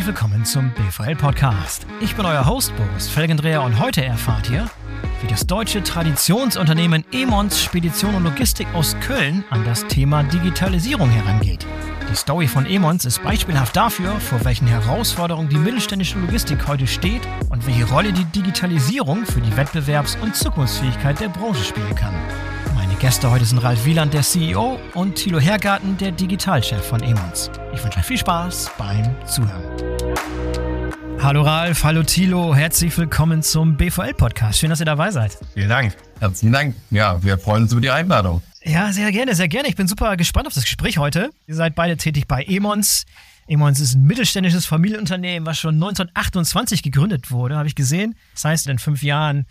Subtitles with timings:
[0.00, 1.86] herzlich willkommen zum BVL Podcast.
[2.00, 4.64] Ich bin euer Host Boris Felgendreher und heute erfahrt ihr,
[5.20, 11.66] wie das deutsche Traditionsunternehmen Emons Spedition und Logistik aus Köln an das Thema Digitalisierung herangeht.
[12.10, 17.22] Die Story von Emons ist beispielhaft dafür, vor welchen Herausforderungen die mittelständische Logistik heute steht
[17.50, 22.14] und welche Rolle die Digitalisierung für die Wettbewerbs- und Zukunftsfähigkeit der Branche spielen kann.
[22.74, 27.50] Meine Gäste heute sind Ralf Wieland, der CEO, und Thilo Hergarten, der Digitalchef von Emons.
[27.74, 29.69] Ich wünsche euch viel Spaß beim Zuhören.
[31.22, 34.58] Hallo Ralf, hallo Thilo, herzlich willkommen zum BVL-Podcast.
[34.58, 35.36] Schön, dass ihr dabei seid.
[35.52, 35.94] Vielen Dank.
[36.18, 36.74] Herzlichen Dank.
[36.90, 38.40] Ja, wir freuen uns über die Einladung.
[38.64, 39.68] Ja, sehr gerne, sehr gerne.
[39.68, 41.28] Ich bin super gespannt auf das Gespräch heute.
[41.46, 43.04] Ihr seid beide tätig bei Emons.
[43.46, 48.14] Emons ist ein mittelständisches Familienunternehmen, was schon 1928 gegründet wurde, habe ich gesehen.
[48.32, 49.44] Das heißt, in fünf Jahren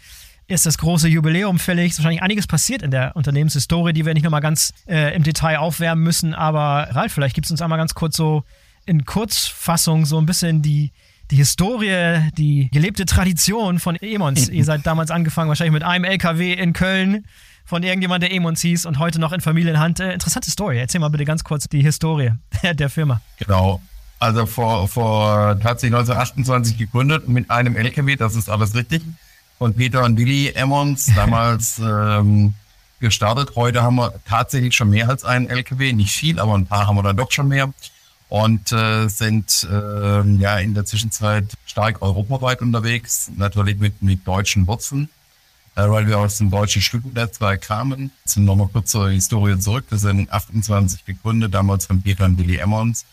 [0.47, 1.91] ist das große Jubiläum fällig.
[1.91, 5.21] Es ist wahrscheinlich einiges passiert in der Unternehmenshistorie, die wir nicht nochmal ganz äh, im
[5.21, 6.33] Detail aufwärmen müssen.
[6.33, 8.43] Aber Ralf, vielleicht gibst du uns einmal ganz kurz so
[8.87, 10.91] in Kurzfassung so ein bisschen die,
[11.32, 14.49] die Historie, die gelebte Tradition von Emons.
[14.49, 17.26] Ihr seid damals angefangen, wahrscheinlich mit einem LKW in Köln
[17.66, 20.00] von irgendjemand, der Emons hieß und heute noch in Familienhand.
[20.00, 20.80] Äh, interessante Story.
[20.80, 22.32] Erzähl mal bitte ganz kurz die Historie
[22.74, 23.22] der Firma.
[23.38, 23.80] Genau.
[24.18, 29.04] Also vor, vor tatsächlich 1928 gegründet mit einem LKW, das ist alles richtig
[29.60, 32.54] von Peter und Willi Emmons damals ähm,
[33.00, 33.52] gestartet.
[33.55, 36.96] Heute haben wir tatsächlich schon mehr als einen LKW, nicht viel, aber ein paar haben
[36.96, 37.72] wir dann doch schon mehr
[38.30, 44.68] und äh, sind äh, ja in der Zwischenzeit stark europaweit unterwegs, natürlich mit, mit deutschen
[44.68, 45.10] Wurzeln,
[45.76, 48.12] äh, weil wir aus dem deutschen Stücknetzwerk kamen.
[48.26, 49.85] Sind nochmal kurz zur Historie zurück.
[49.90, 53.05] Wir sind 28 gegründet, damals von Peter und Willi Emmons.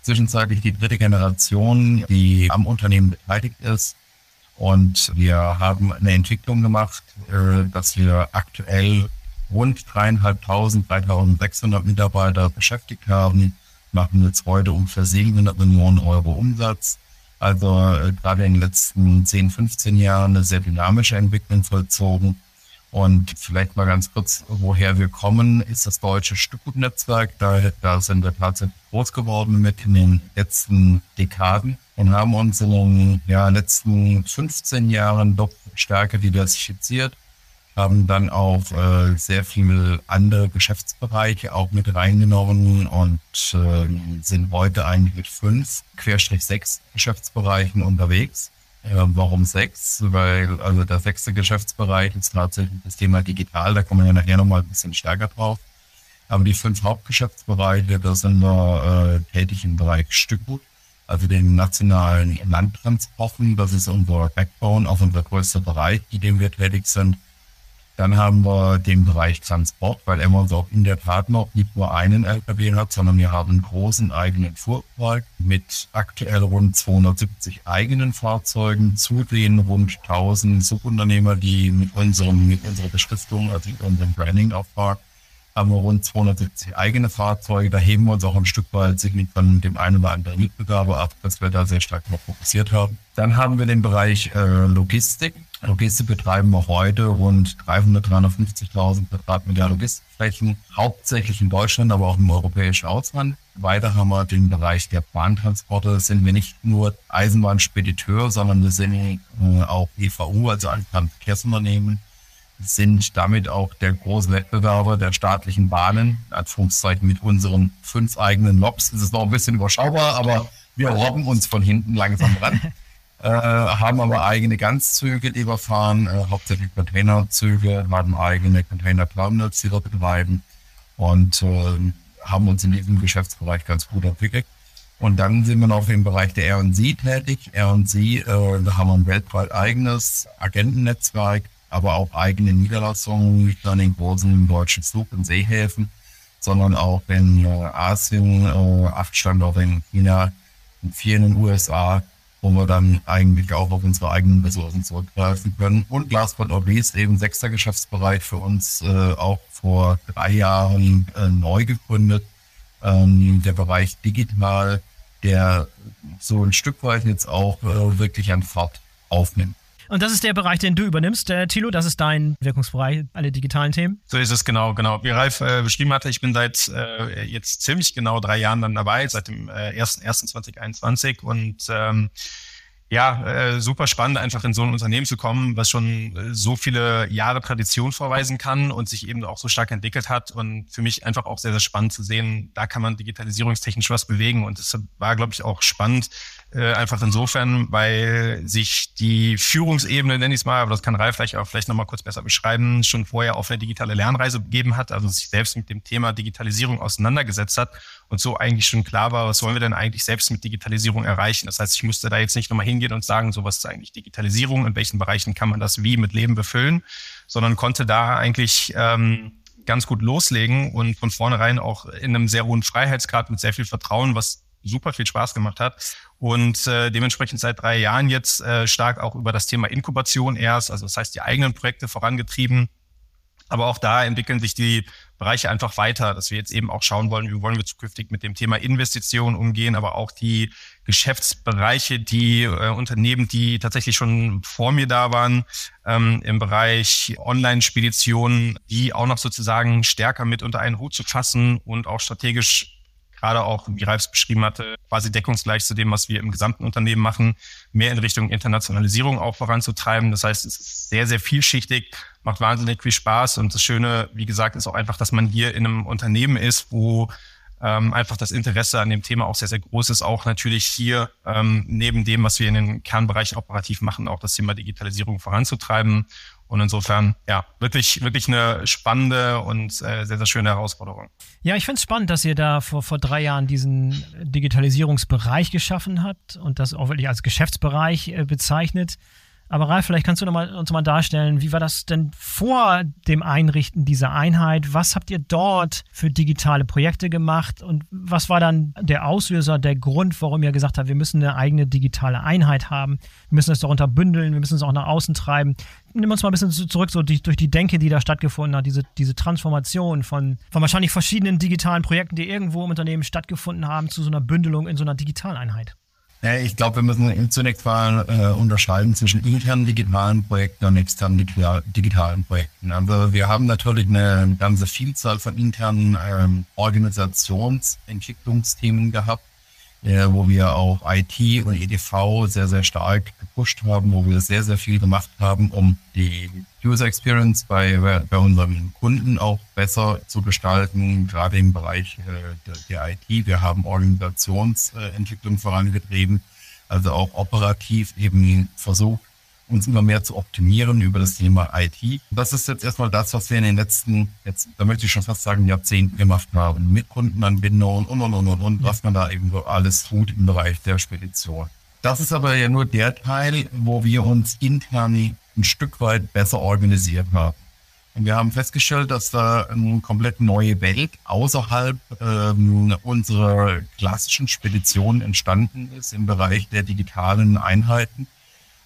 [0.00, 3.94] Zwischenzeitlich die dritte Generation, die am Unternehmen beteiligt ist.
[4.56, 9.10] Und wir haben eine Entwicklung gemacht, äh, dass wir aktuell
[9.50, 13.54] rund dreieinhalbtausend, 3600 Mitarbeiter beschäftigt haben,
[13.92, 16.98] machen jetzt heute ungefähr 700 Millionen Euro Umsatz.
[17.38, 22.36] Also äh, gerade in den letzten 10, 15 Jahren eine sehr dynamische Entwicklung vollzogen.
[22.92, 27.38] Und vielleicht mal ganz kurz, woher wir kommen, ist das deutsche Stückgutnetzwerk.
[27.38, 32.60] Da, da sind wir tatsächlich groß geworden mit in den letzten Dekaden und haben uns
[32.60, 37.16] in den ja, letzten 15 Jahren doch stärker diversifiziert,
[37.74, 43.20] haben dann auch äh, sehr viele andere Geschäftsbereiche auch mit reingenommen und
[43.54, 48.50] äh, sind heute eigentlich mit fünf, querstrich sechs Geschäftsbereichen unterwegs.
[48.82, 49.98] Äh, warum sechs?
[50.04, 54.60] Weil also der sechste Geschäftsbereich ist tatsächlich das Thema digital, da kommen wir nachher nochmal
[54.60, 55.58] ein bisschen stärker drauf.
[56.28, 60.62] Aber die fünf Hauptgeschäftsbereiche, da sind wir äh, tätig im Bereich Stückgut,
[61.06, 63.56] also den nationalen Landtransporten.
[63.56, 67.16] Das ist unser Backbone, auch unser größter Bereich, in dem wir tätig sind.
[68.02, 72.24] Dann haben wir den Bereich Transport, weil auch in der Tat noch nicht nur einen
[72.24, 78.96] LKW hat, sondern wir haben einen großen eigenen Fuhrpark mit aktuell rund 270 eigenen Fahrzeugen,
[78.96, 84.98] zu den rund 1000 Subunternehmer, die mit unserem, mit unserer Beschriftung, also mit unserem Branding-Auftrag
[85.54, 87.70] haben wir rund 270 eigene Fahrzeuge.
[87.70, 90.98] Da heben wir uns auch ein Stück weit sicherlich von dem einen oder anderen Mitbewerber
[90.98, 92.98] ab, dass wir da sehr stark noch fokussiert haben.
[93.14, 95.34] Dann haben wir den Bereich äh, Logistik.
[95.62, 102.30] Logistik betreiben wir heute rund 300, 350.000 Quadratmeter Logistikflächen, hauptsächlich in Deutschland, aber auch im
[102.30, 103.36] europäischen Ausland.
[103.54, 106.00] Weiter haben wir den Bereich der Bahntransporte.
[106.00, 112.00] Sind wir nicht nur Eisenbahnspediteur, sondern wir sind äh, auch EVU, also ein Verkehrsunternehmen
[112.64, 118.60] sind damit auch der große Wettbewerber der staatlichen Bahnen, Anführungszeichen mit unseren fünf eigenen.
[118.60, 122.60] Das ist noch ein bisschen überschaubar, aber wir robben uns von hinten langsam ran.
[123.22, 129.70] äh, haben aber eigene Ganzzüge, die wir fahren, äh, hauptsächlich Containerzüge, haben eigene Container-Terminals, die
[129.70, 130.42] wir betreiben
[130.96, 131.92] und äh,
[132.24, 134.46] haben uns in diesem Geschäftsbereich ganz gut entwickelt.
[134.98, 137.50] Und dann sind wir noch im Bereich der R&C tätig.
[137.52, 143.72] R&C, äh, da haben wir ein weltweit eigenes Agentennetzwerk, aber auch eigene Niederlassungen, nicht nur
[143.72, 145.90] in den großen deutschen Flug- und Seehäfen,
[146.40, 150.32] sondern auch in äh, Asien, äh, acht Standorte in China,
[150.82, 152.02] in vier in den USA,
[152.42, 155.86] wo wir dann eigentlich auch auf unsere eigenen Ressourcen zurückgreifen können.
[155.88, 161.06] Und last but not least eben sechster Geschäftsbereich für uns äh, auch vor drei Jahren
[161.16, 162.26] äh, neu gegründet.
[162.82, 164.82] Ähm, der Bereich digital,
[165.22, 165.68] der
[166.18, 169.54] so ein Stück weit jetzt auch äh, wirklich an Fahrt aufnimmt.
[169.92, 171.70] Und das ist der Bereich, den du übernimmst, äh, Thilo.
[171.70, 174.00] Das ist dein Wirkungsbereich, alle digitalen Themen.
[174.06, 175.04] So ist es genau, genau.
[175.04, 178.74] Wie Ralf äh, beschrieben hatte, ich bin seit äh, jetzt ziemlich genau drei Jahren dann
[178.74, 182.08] dabei, seit dem äh, 1.1.2021 und ähm,
[182.88, 186.56] ja, äh, super spannend, einfach in so ein Unternehmen zu kommen, was schon äh, so
[186.56, 190.30] viele Jahre Tradition vorweisen kann und sich eben auch so stark entwickelt hat.
[190.30, 194.06] Und für mich einfach auch sehr, sehr spannend zu sehen, da kann man digitalisierungstechnisch was
[194.06, 194.44] bewegen.
[194.44, 196.10] Und es war, glaube ich, auch spannend,
[196.54, 201.16] Äh, einfach insofern, weil sich die Führungsebene, nenne ich es mal, aber das kann Ralf
[201.16, 204.92] vielleicht auch vielleicht nochmal kurz besser beschreiben, schon vorher auf eine digitale Lernreise begeben hat,
[204.92, 207.70] also sich selbst mit dem Thema Digitalisierung auseinandergesetzt hat
[208.08, 211.46] und so eigentlich schon klar war, was wollen wir denn eigentlich selbst mit Digitalisierung erreichen.
[211.46, 213.92] Das heißt, ich musste da jetzt nicht nochmal hingehen und sagen, so was ist eigentlich
[213.92, 216.82] Digitalisierung, in welchen Bereichen kann man das wie mit Leben befüllen,
[217.26, 219.32] sondern konnte da eigentlich ähm,
[219.64, 223.64] ganz gut loslegen und von vornherein auch in einem sehr hohen Freiheitsgrad mit sehr viel
[223.64, 228.66] Vertrauen, was super viel Spaß gemacht hat und äh, dementsprechend seit drei Jahren jetzt äh,
[228.66, 232.68] stark auch über das Thema Inkubation erst, also das heißt die eigenen Projekte vorangetrieben.
[233.52, 234.86] Aber auch da entwickeln sich die
[235.18, 238.22] Bereiche einfach weiter, dass wir jetzt eben auch schauen wollen, wie wollen wir zukünftig mit
[238.22, 240.50] dem Thema Investitionen umgehen, aber auch die
[240.84, 245.44] Geschäftsbereiche, die äh, Unternehmen, die tatsächlich schon vor mir da waren,
[245.84, 251.58] ähm, im Bereich Online-Speditionen, die auch noch sozusagen stärker mit unter einen Hut zu fassen
[251.58, 252.71] und auch strategisch
[253.22, 257.00] gerade auch, wie Ralfs beschrieben hatte, quasi deckungsgleich zu dem, was wir im gesamten Unternehmen
[257.00, 257.36] machen,
[257.72, 260.10] mehr in Richtung Internationalisierung auch voranzutreiben.
[260.10, 264.26] Das heißt, es ist sehr, sehr vielschichtig, macht wahnsinnig viel Spaß und das Schöne, wie
[264.26, 267.08] gesagt, ist auch einfach, dass man hier in einem Unternehmen ist, wo
[267.62, 270.02] ähm, einfach das Interesse an dem Thema auch sehr, sehr groß ist.
[270.02, 274.34] Auch natürlich hier ähm, neben dem, was wir in den Kernbereichen operativ machen, auch das
[274.34, 276.06] Thema Digitalisierung voranzutreiben.
[276.48, 281.08] Und insofern, ja, wirklich, wirklich eine spannende und äh, sehr, sehr schöne Herausforderung.
[281.42, 286.02] Ja, ich finde es spannend, dass ihr da vor, vor drei Jahren diesen Digitalisierungsbereich geschaffen
[286.02, 288.98] habt und das auch wirklich als Geschäftsbereich äh, bezeichnet.
[289.52, 292.84] Aber Ralf, vielleicht kannst du noch mal, uns mal darstellen, wie war das denn vor
[293.06, 294.72] dem Einrichten dieser Einheit?
[294.72, 297.62] Was habt ihr dort für digitale Projekte gemacht?
[297.62, 301.36] Und was war dann der Auslöser, der Grund, warum ihr gesagt habt, wir müssen eine
[301.36, 302.98] eigene digitale Einheit haben?
[303.28, 305.54] Wir müssen es darunter bündeln, wir müssen es auch nach außen treiben.
[305.92, 308.64] Nimm uns mal ein bisschen zurück, so die, durch die Denke, die da stattgefunden hat,
[308.64, 313.90] diese, diese Transformation von, von wahrscheinlich verschiedenen digitalen Projekten, die irgendwo im Unternehmen stattgefunden haben,
[313.90, 315.76] zu so einer Bündelung in so einer Digitaleinheit.
[316.24, 321.26] Ich glaube, wir müssen zunächst mal äh, unterscheiden zwischen internen digitalen Projekten und externen
[321.66, 322.70] digitalen Projekten.
[322.70, 329.24] Also wir haben natürlich eine ganze Vielzahl von internen ähm, Organisationsentwicklungsthemen gehabt
[329.84, 334.42] äh, wo wir auch IT und EDV sehr, sehr stark gepusht haben, wo wir sehr,
[334.42, 336.30] sehr viel gemacht haben, um die
[336.64, 337.76] User Experience bei,
[338.08, 343.26] bei unseren Kunden auch besser zu gestalten, gerade im Bereich äh, der, der IT.
[343.26, 346.22] Wir haben Organisationsentwicklung vorangetrieben,
[346.68, 349.02] also auch operativ eben versucht,
[349.52, 352.00] uns immer mehr zu optimieren über das Thema IT.
[352.10, 355.02] Das ist jetzt erstmal das, was wir in den letzten, jetzt, da möchte ich schon
[355.02, 359.10] fast sagen, Jahrzehnten gemacht haben, mit Kundenanbindung und, und, und, und, und, was man da
[359.10, 361.48] eben so alles tut im Bereich der Spedition.
[361.82, 366.38] Das ist aber ja nur der Teil, wo wir uns intern ein Stück weit besser
[366.38, 367.36] organisiert haben.
[367.94, 375.02] Und wir haben festgestellt, dass da eine komplett neue Welt außerhalb ähm, unserer klassischen Spedition
[375.02, 378.06] entstanden ist im Bereich der digitalen Einheiten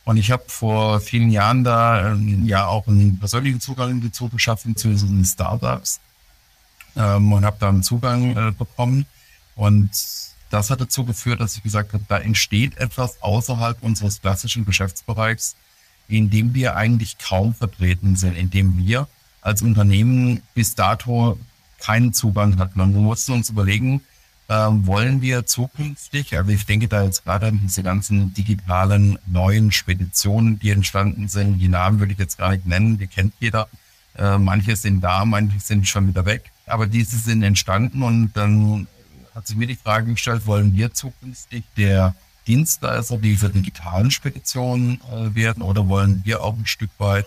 [0.07, 4.77] und ich habe vor vielen Jahren da ähm, ja auch einen persönlichen Zugang dazu geschaffen
[4.77, 5.99] zu diesen Startups
[6.95, 9.07] ähm, und habe da einen Zugang äh, bekommen.
[9.57, 9.91] Und
[10.51, 15.57] das hat dazu geführt, dass ich gesagt habe, da entsteht etwas außerhalb unseres klassischen Geschäftsbereichs,
[16.07, 19.09] in dem wir eigentlich kaum vertreten sind, in dem wir
[19.41, 21.37] als Unternehmen bis dato
[21.81, 22.81] keinen Zugang hatten.
[22.81, 24.03] Und wir mussten uns überlegen,
[24.49, 29.73] ähm, wollen wir zukünftig, also ich denke da jetzt gerade an diese ganzen digitalen neuen
[29.73, 33.69] Speditionen, die entstanden sind, die Namen würde ich jetzt gar nicht nennen, die kennt jeder.
[34.17, 38.87] Äh, manche sind da, manche sind schon wieder weg, aber diese sind entstanden und dann
[39.35, 42.15] hat sich mir die Frage gestellt, wollen wir zukünftig der
[42.47, 47.27] Dienstleister dieser digitalen Speditionen äh, werden oder wollen wir auch ein Stück weit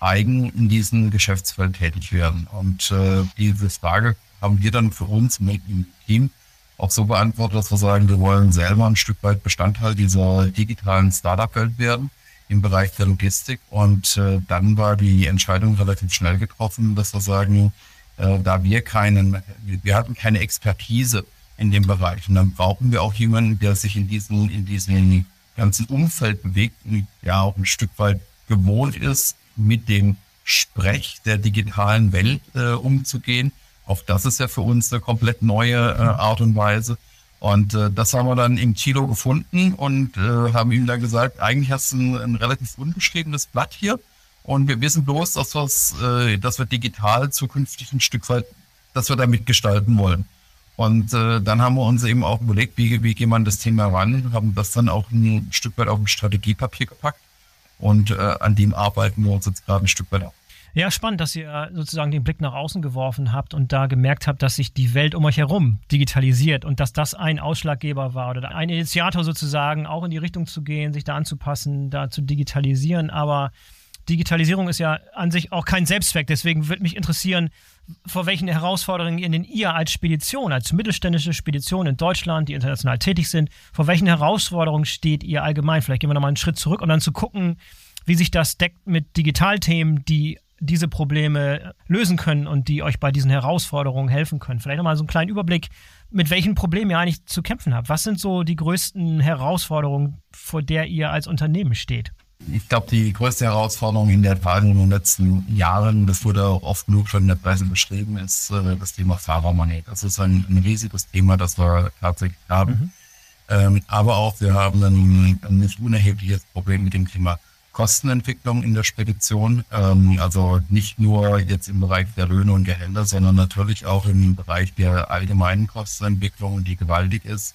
[0.00, 2.46] eigen in diesem Geschäftsfeld tätig werden?
[2.52, 6.30] Und äh, diese Frage haben wir dann für uns mit im Team
[6.78, 11.12] auch so beantwortet, dass wir sagen, wir wollen selber ein Stück weit Bestandteil dieser digitalen
[11.12, 12.10] Startup-Welt werden
[12.48, 13.60] im Bereich der Logistik.
[13.68, 17.72] Und äh, dann war die Entscheidung relativ schnell getroffen, dass wir sagen,
[18.16, 21.24] äh, da wir keinen, wir hatten keine Expertise
[21.56, 22.28] in dem Bereich.
[22.28, 26.76] Und dann brauchen wir auch jemanden, der sich in diesem, in diesem ganzen Umfeld bewegt
[26.84, 32.70] und ja auch ein Stück weit gewohnt ist, mit dem Sprech der digitalen Welt äh,
[32.70, 33.52] umzugehen
[33.88, 36.98] auch das ist ja für uns eine komplett neue äh, Art und Weise.
[37.40, 41.40] Und äh, das haben wir dann im Chilo gefunden und äh, haben ihm dann gesagt,
[41.40, 43.98] eigentlich hast du ein, ein relativ unbeschriebenes Blatt hier.
[44.42, 48.44] Und wir wissen bloß, dass, äh, dass wir digital zukünftig ein Stück weit,
[48.92, 50.26] dass wir da mitgestalten wollen.
[50.76, 53.86] Und äh, dann haben wir uns eben auch überlegt, wie, wie geht man das Thema
[53.86, 57.20] ran, haben das dann auch ein Stück weit auf ein Strategiepapier gepackt.
[57.78, 60.34] Und äh, an dem arbeiten wir uns jetzt gerade ein Stück weit auf.
[60.78, 64.44] Ja, spannend, dass ihr sozusagen den Blick nach außen geworfen habt und da gemerkt habt,
[64.44, 68.54] dass sich die Welt um euch herum digitalisiert und dass das ein Ausschlaggeber war oder
[68.54, 73.10] ein Initiator sozusagen, auch in die Richtung zu gehen, sich da anzupassen, da zu digitalisieren.
[73.10, 73.50] Aber
[74.08, 76.28] Digitalisierung ist ja an sich auch kein Selbstzweck.
[76.28, 77.50] Deswegen würde mich interessieren,
[78.06, 83.00] vor welchen Herausforderungen ihr denn ihr als Spedition, als mittelständische Spedition in Deutschland, die international
[83.00, 85.82] tätig sind, vor welchen Herausforderungen steht ihr allgemein?
[85.82, 87.56] Vielleicht gehen wir nochmal einen Schritt zurück und dann zu gucken,
[88.06, 93.12] wie sich das deckt mit Digitalthemen, die diese Probleme lösen können und die euch bei
[93.12, 94.60] diesen Herausforderungen helfen können.
[94.60, 95.68] Vielleicht nochmal so einen kleinen Überblick,
[96.10, 97.88] mit welchen Problemen ihr eigentlich zu kämpfen habt.
[97.88, 102.12] Was sind so die größten Herausforderungen, vor der ihr als Unternehmen steht?
[102.52, 106.62] Ich glaube, die größte Herausforderung in der Tat in den letzten Jahren, das wurde auch
[106.62, 109.82] oft genug schon in der Presse beschrieben, ist äh, das Thema Fahrermoney.
[109.84, 112.70] Das ist ein, ein, riesiges Thema, das wir tatsächlich haben.
[112.70, 112.90] Mhm.
[113.50, 117.38] Ähm, aber auch wir haben ein, ein nicht unerhebliches Problem mit dem Thema
[117.78, 119.64] Kostenentwicklung in der Spedition.
[119.70, 124.34] Ähm, also nicht nur jetzt im Bereich der Löhne und Gehälter, sondern natürlich auch im
[124.34, 127.54] Bereich der allgemeinen Kostenentwicklung, die gewaltig ist.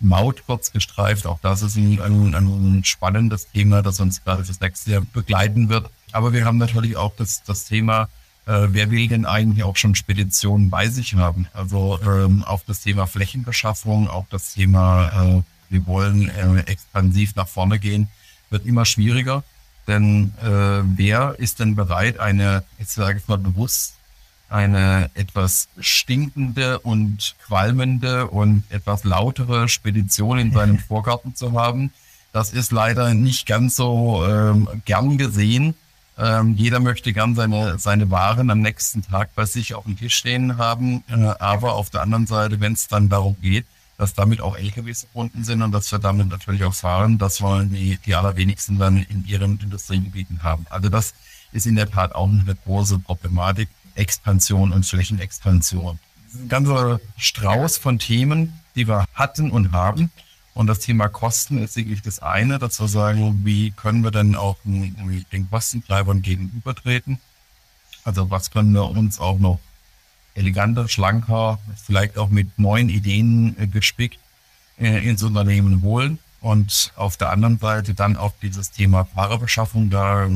[0.00, 4.60] Maut kurz gestreift, auch das ist ein, ein, ein spannendes Thema, das uns gerade fürs
[4.60, 5.88] nächste Jahr begleiten wird.
[6.12, 8.10] Aber wir haben natürlich auch das, das Thema,
[8.44, 11.46] äh, wer will denn eigentlich auch schon Speditionen bei sich haben?
[11.54, 17.48] Also ähm, auf das Thema Flächenbeschaffung, auch das Thema, äh, wir wollen äh, expansiv nach
[17.48, 18.08] vorne gehen,
[18.50, 19.42] wird immer schwieriger.
[19.86, 23.94] Denn äh, wer ist denn bereit, eine, jetzt sage ich mal bewusst,
[24.48, 31.90] eine etwas stinkende und qualmende und etwas lautere Spedition in seinem Vorgarten zu haben?
[32.32, 35.74] Das ist leider nicht ganz so ähm, gern gesehen.
[36.16, 40.16] Ähm, jeder möchte gern seine, seine Waren am nächsten Tag bei sich auf dem Tisch
[40.16, 41.04] stehen haben.
[41.08, 45.02] Äh, aber auf der anderen Seite, wenn es dann darum geht, dass damit auch LKWs
[45.02, 47.18] verbunden sind und dass wir damit natürlich auch fahren.
[47.18, 50.66] Das wollen die, die allerwenigsten dann in ihren Industriegebieten haben.
[50.70, 51.14] Also das
[51.52, 53.68] ist in der Tat auch eine große Problematik.
[53.94, 55.98] Expansion und Flächenexpansion.
[56.34, 60.10] ein ganzer Strauß von Themen, die wir hatten und haben.
[60.52, 64.36] Und das Thema Kosten ist sicherlich das eine, dass wir sagen, wie können wir denn
[64.36, 67.18] auch den Kostentreibern gegenübertreten?
[68.04, 69.58] Also was können wir uns auch noch
[70.34, 74.18] eleganter, schlanker, vielleicht auch mit neuen Ideen äh, gespickt
[74.78, 76.18] äh, ins Unternehmen holen.
[76.40, 80.28] Und auf der anderen Seite dann auch dieses Thema Fahrerbeschaffung, da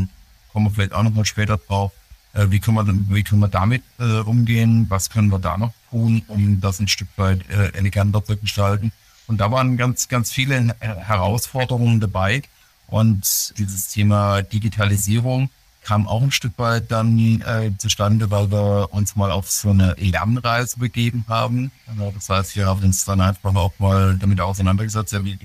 [0.52, 1.93] kommen wir vielleicht auch nochmal später drauf.
[2.33, 4.87] Äh, wie, können wir, wie können wir damit äh, umgehen?
[4.88, 8.93] Was können wir da noch tun, um das ein Stück weit äh, eleganter zu gestalten?
[9.26, 12.43] Und da waren ganz, ganz viele Herausforderungen dabei.
[12.87, 15.50] Und dieses Thema Digitalisierung
[15.88, 19.95] kam auch ein Stück weit dann äh, zustande, weil wir uns mal auf so eine
[19.95, 21.71] Lernreise begeben haben.
[22.14, 25.38] Das heißt, wir haben uns dann einfach auch mal damit auseinandergesetzt, ja, wie,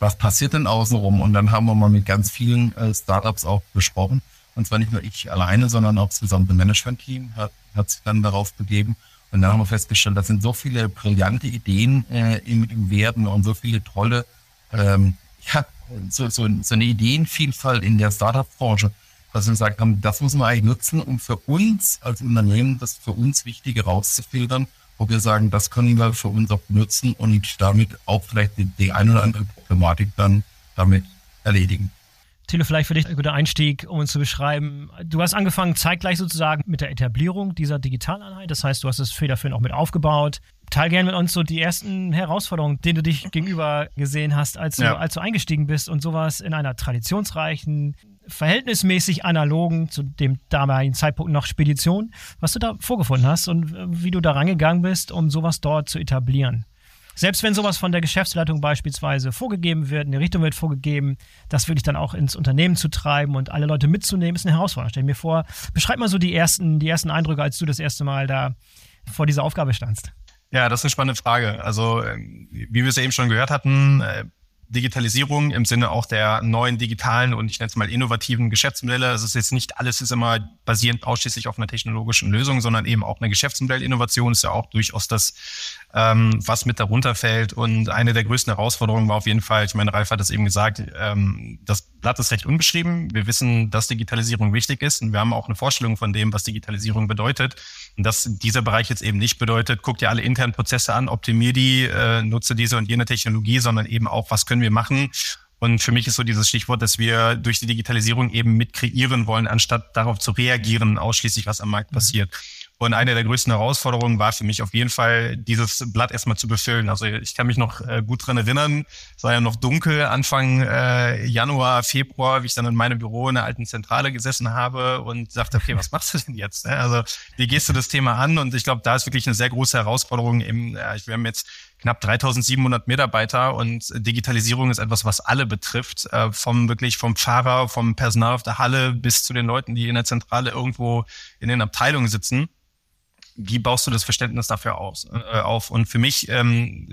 [0.00, 1.20] was passiert denn außenrum?
[1.20, 4.20] Und dann haben wir mal mit ganz vielen äh, Startups auch besprochen.
[4.56, 8.20] Und zwar nicht nur ich alleine, sondern auch das gesamte Management-Team hat, hat sich dann
[8.20, 8.96] darauf begeben.
[9.30, 13.28] Und dann haben wir festgestellt, das sind so viele brillante Ideen äh, im, im Werden
[13.28, 14.26] und so viele tolle,
[14.72, 15.14] ähm,
[15.54, 15.64] ja,
[16.08, 18.90] so, so, so eine Ideenvielfalt in der Startup-Branche
[19.32, 22.94] dass wir gesagt haben, das muss man eigentlich nutzen, um für uns als Unternehmen das
[22.96, 24.66] für uns Wichtige rauszufiltern,
[24.98, 28.66] wo wir sagen, das können wir für uns auch benutzen und damit auch vielleicht die,
[28.66, 30.44] die eine oder andere Problematik dann
[30.76, 31.04] damit
[31.44, 31.90] erledigen.
[32.46, 34.90] Thilo, vielleicht für dich ein guter Einstieg, um uns zu beschreiben.
[35.04, 38.50] Du hast angefangen zeitgleich sozusagen mit der Etablierung dieser Digitaleinheit.
[38.50, 40.40] Das heißt, du hast es federführend auch mit aufgebaut.
[40.72, 44.76] Teil gerne mit uns so die ersten Herausforderungen, denen du dich gegenüber gesehen hast, als
[44.76, 44.96] du, ja.
[44.96, 47.94] als du eingestiegen bist und sowas in einer traditionsreichen,
[48.26, 53.84] verhältnismäßig analogen, zu dem damaligen Zeitpunkt noch Spedition, was du da vorgefunden hast und äh,
[53.88, 56.64] wie du da rangegangen bist, um sowas dort zu etablieren.
[57.14, 61.18] Selbst wenn sowas von der Geschäftsleitung beispielsweise vorgegeben wird, eine Richtung wird vorgegeben,
[61.50, 64.88] das wirklich dann auch ins Unternehmen zu treiben und alle Leute mitzunehmen, ist eine Herausforderung.
[64.88, 68.04] Stell mir vor, beschreib mal so die ersten, die ersten Eindrücke, als du das erste
[68.04, 68.54] Mal da
[69.12, 70.12] vor dieser Aufgabe standst.
[70.52, 71.64] Ja, das ist eine spannende Frage.
[71.64, 74.24] Also, ähm, wie wir es eben schon gehört hatten, äh,
[74.68, 79.12] Digitalisierung im Sinne auch der neuen digitalen und ich nenne es mal innovativen Geschäftsmodelle.
[79.12, 83.04] Es ist jetzt nicht alles ist immer basierend ausschließlich auf einer technologischen Lösung, sondern eben
[83.04, 85.34] auch eine Geschäftsmodellinnovation ist ja auch durchaus das,
[85.94, 87.52] ähm, was mit darunter fällt.
[87.52, 90.44] Und eine der größten Herausforderungen war auf jeden Fall, ich meine, Ralf hat es eben
[90.44, 93.12] gesagt, ähm, das Blatt ist recht unbeschrieben.
[93.12, 96.44] Wir wissen, dass Digitalisierung wichtig ist und wir haben auch eine Vorstellung von dem, was
[96.44, 97.56] Digitalisierung bedeutet.
[97.96, 101.52] Und dass dieser Bereich jetzt eben nicht bedeutet, guck dir alle internen Prozesse an, optimier
[101.52, 105.10] die, äh, nutze diese und jene Technologie, sondern eben auch, was können wir machen,
[105.62, 109.28] und für mich ist so dieses Stichwort, dass wir durch die Digitalisierung eben mit kreieren
[109.28, 111.94] wollen, anstatt darauf zu reagieren, ausschließlich was am Markt mhm.
[112.82, 116.48] Und eine der größten Herausforderungen war für mich auf jeden Fall, dieses Blatt erstmal zu
[116.48, 116.88] befüllen.
[116.88, 118.84] Also ich kann mich noch äh, gut dran erinnern,
[119.16, 123.28] es war ja noch dunkel, Anfang äh, Januar, Februar, wie ich dann in meinem Büro
[123.28, 126.66] in der alten Zentrale gesessen habe und sagte, okay, was machst du denn jetzt?
[126.66, 126.76] Ne?
[126.76, 127.04] Also
[127.36, 128.36] wie gehst du das Thema an?
[128.36, 130.40] Und ich glaube, da ist wirklich eine sehr große Herausforderung.
[130.40, 131.46] Im, äh, wir haben jetzt
[131.78, 137.68] knapp 3700 Mitarbeiter und Digitalisierung ist etwas, was alle betrifft, äh, vom wirklich vom Fahrer,
[137.68, 141.04] vom Personal auf der Halle bis zu den Leuten, die in der Zentrale irgendwo
[141.38, 142.48] in den Abteilungen sitzen.
[143.36, 145.70] Wie baust du das Verständnis dafür aus, äh, auf?
[145.70, 146.88] Und für mich ähm,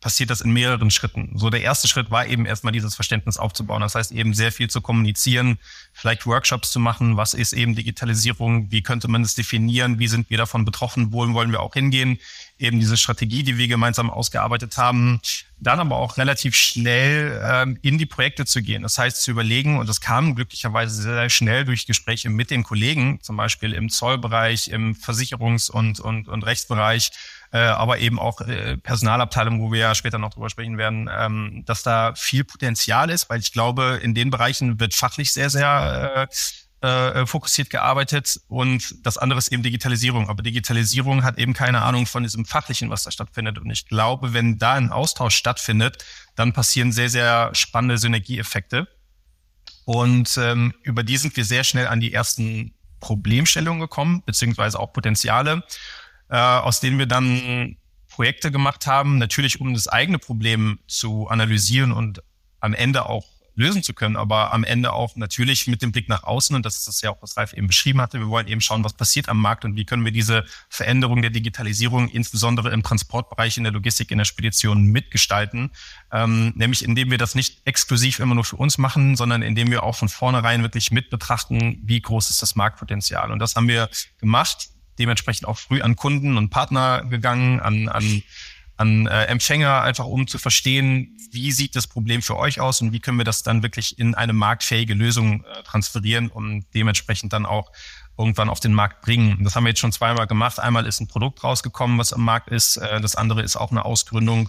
[0.00, 1.32] passiert das in mehreren Schritten.
[1.34, 3.80] So der erste Schritt war eben erstmal dieses Verständnis aufzubauen.
[3.80, 5.58] Das heißt eben sehr viel zu kommunizieren,
[5.92, 7.16] vielleicht Workshops zu machen.
[7.16, 8.70] Was ist eben Digitalisierung?
[8.70, 9.98] Wie könnte man es definieren?
[9.98, 11.12] Wie sind wir davon betroffen?
[11.12, 12.18] Wohin wollen wir auch hingehen?
[12.58, 15.20] Eben diese Strategie, die wir gemeinsam ausgearbeitet haben.
[15.60, 18.82] Dann aber auch relativ schnell ähm, in die Projekte zu gehen.
[18.82, 23.20] Das heißt zu überlegen, und das kam glücklicherweise sehr, schnell durch Gespräche mit den Kollegen,
[23.22, 27.10] zum Beispiel im Zollbereich, im Versicherungs- und, und, und Rechtsbereich,
[27.52, 31.62] äh, aber eben auch äh, Personalabteilung, wo wir ja später noch drüber sprechen werden, ähm,
[31.66, 36.28] dass da viel Potenzial ist, weil ich glaube, in den Bereichen wird fachlich sehr, sehr
[36.28, 36.34] äh,
[36.80, 40.28] äh, fokussiert gearbeitet und das andere ist eben Digitalisierung.
[40.28, 43.58] Aber Digitalisierung hat eben keine Ahnung von diesem Fachlichen, was da stattfindet.
[43.58, 46.04] Und ich glaube, wenn da ein Austausch stattfindet,
[46.36, 48.88] dann passieren sehr, sehr spannende Synergieeffekte.
[49.84, 54.92] Und ähm, über die sind wir sehr schnell an die ersten Problemstellungen gekommen, beziehungsweise auch
[54.92, 55.62] Potenziale
[56.28, 57.76] äh, aus denen wir dann
[58.08, 62.22] Projekte gemacht haben, natürlich um das eigene Problem zu analysieren und
[62.60, 63.26] am Ende auch
[63.58, 66.76] lösen zu können, aber am Ende auch natürlich mit dem Blick nach außen und das
[66.76, 68.20] ist das ja auch, was Ralf eben beschrieben hatte.
[68.20, 71.30] Wir wollen eben schauen, was passiert am Markt und wie können wir diese Veränderung der
[71.30, 75.72] Digitalisierung insbesondere im Transportbereich, in der Logistik, in der Spedition mitgestalten,
[76.12, 79.82] ähm, nämlich indem wir das nicht exklusiv immer nur für uns machen, sondern indem wir
[79.82, 83.32] auch von vornherein wirklich mit betrachten, wie groß ist das Marktpotenzial.
[83.32, 88.22] Und das haben wir gemacht dementsprechend auch früh an Kunden und Partner gegangen, an, an,
[88.78, 92.92] an äh, Empfänger, einfach um zu verstehen, wie sieht das Problem für euch aus und
[92.92, 97.44] wie können wir das dann wirklich in eine marktfähige Lösung äh, transferieren, um dementsprechend dann
[97.44, 97.70] auch
[98.16, 99.44] irgendwann auf den Markt bringen.
[99.44, 100.58] Das haben wir jetzt schon zweimal gemacht.
[100.58, 102.78] Einmal ist ein Produkt rausgekommen, was am Markt ist.
[102.78, 104.48] Äh, das andere ist auch eine Ausgründung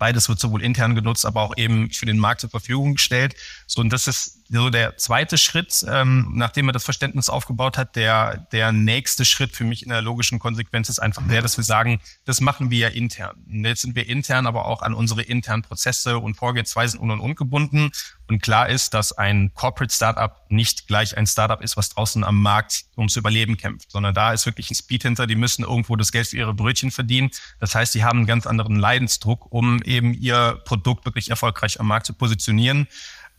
[0.00, 3.36] Beides wird sowohl intern genutzt, aber auch eben für den Markt zur Verfügung gestellt.
[3.66, 7.94] So, und das ist so der zweite Schritt, ähm, nachdem er das Verständnis aufgebaut hat.
[7.94, 11.64] Der, der nächste Schritt für mich in der logischen Konsequenz ist einfach der, dass wir
[11.64, 13.36] sagen, das machen wir ja intern.
[13.48, 17.20] Und jetzt sind wir intern aber auch an unsere internen Prozesse und Vorgehensweisen un und
[17.20, 17.92] ungebunden.
[18.26, 22.40] Und klar ist, dass ein Corporate Startup nicht gleich ein Startup ist, was draußen am
[22.40, 25.26] Markt ums Überleben kämpft, sondern da ist wirklich ein Speed hinter.
[25.26, 27.30] Die müssen irgendwo das Geld für ihre Brötchen verdienen.
[27.60, 31.86] Das heißt, die haben einen ganz anderen Leidensdruck, um eben ihr Produkt wirklich erfolgreich am
[31.86, 32.88] Markt zu positionieren.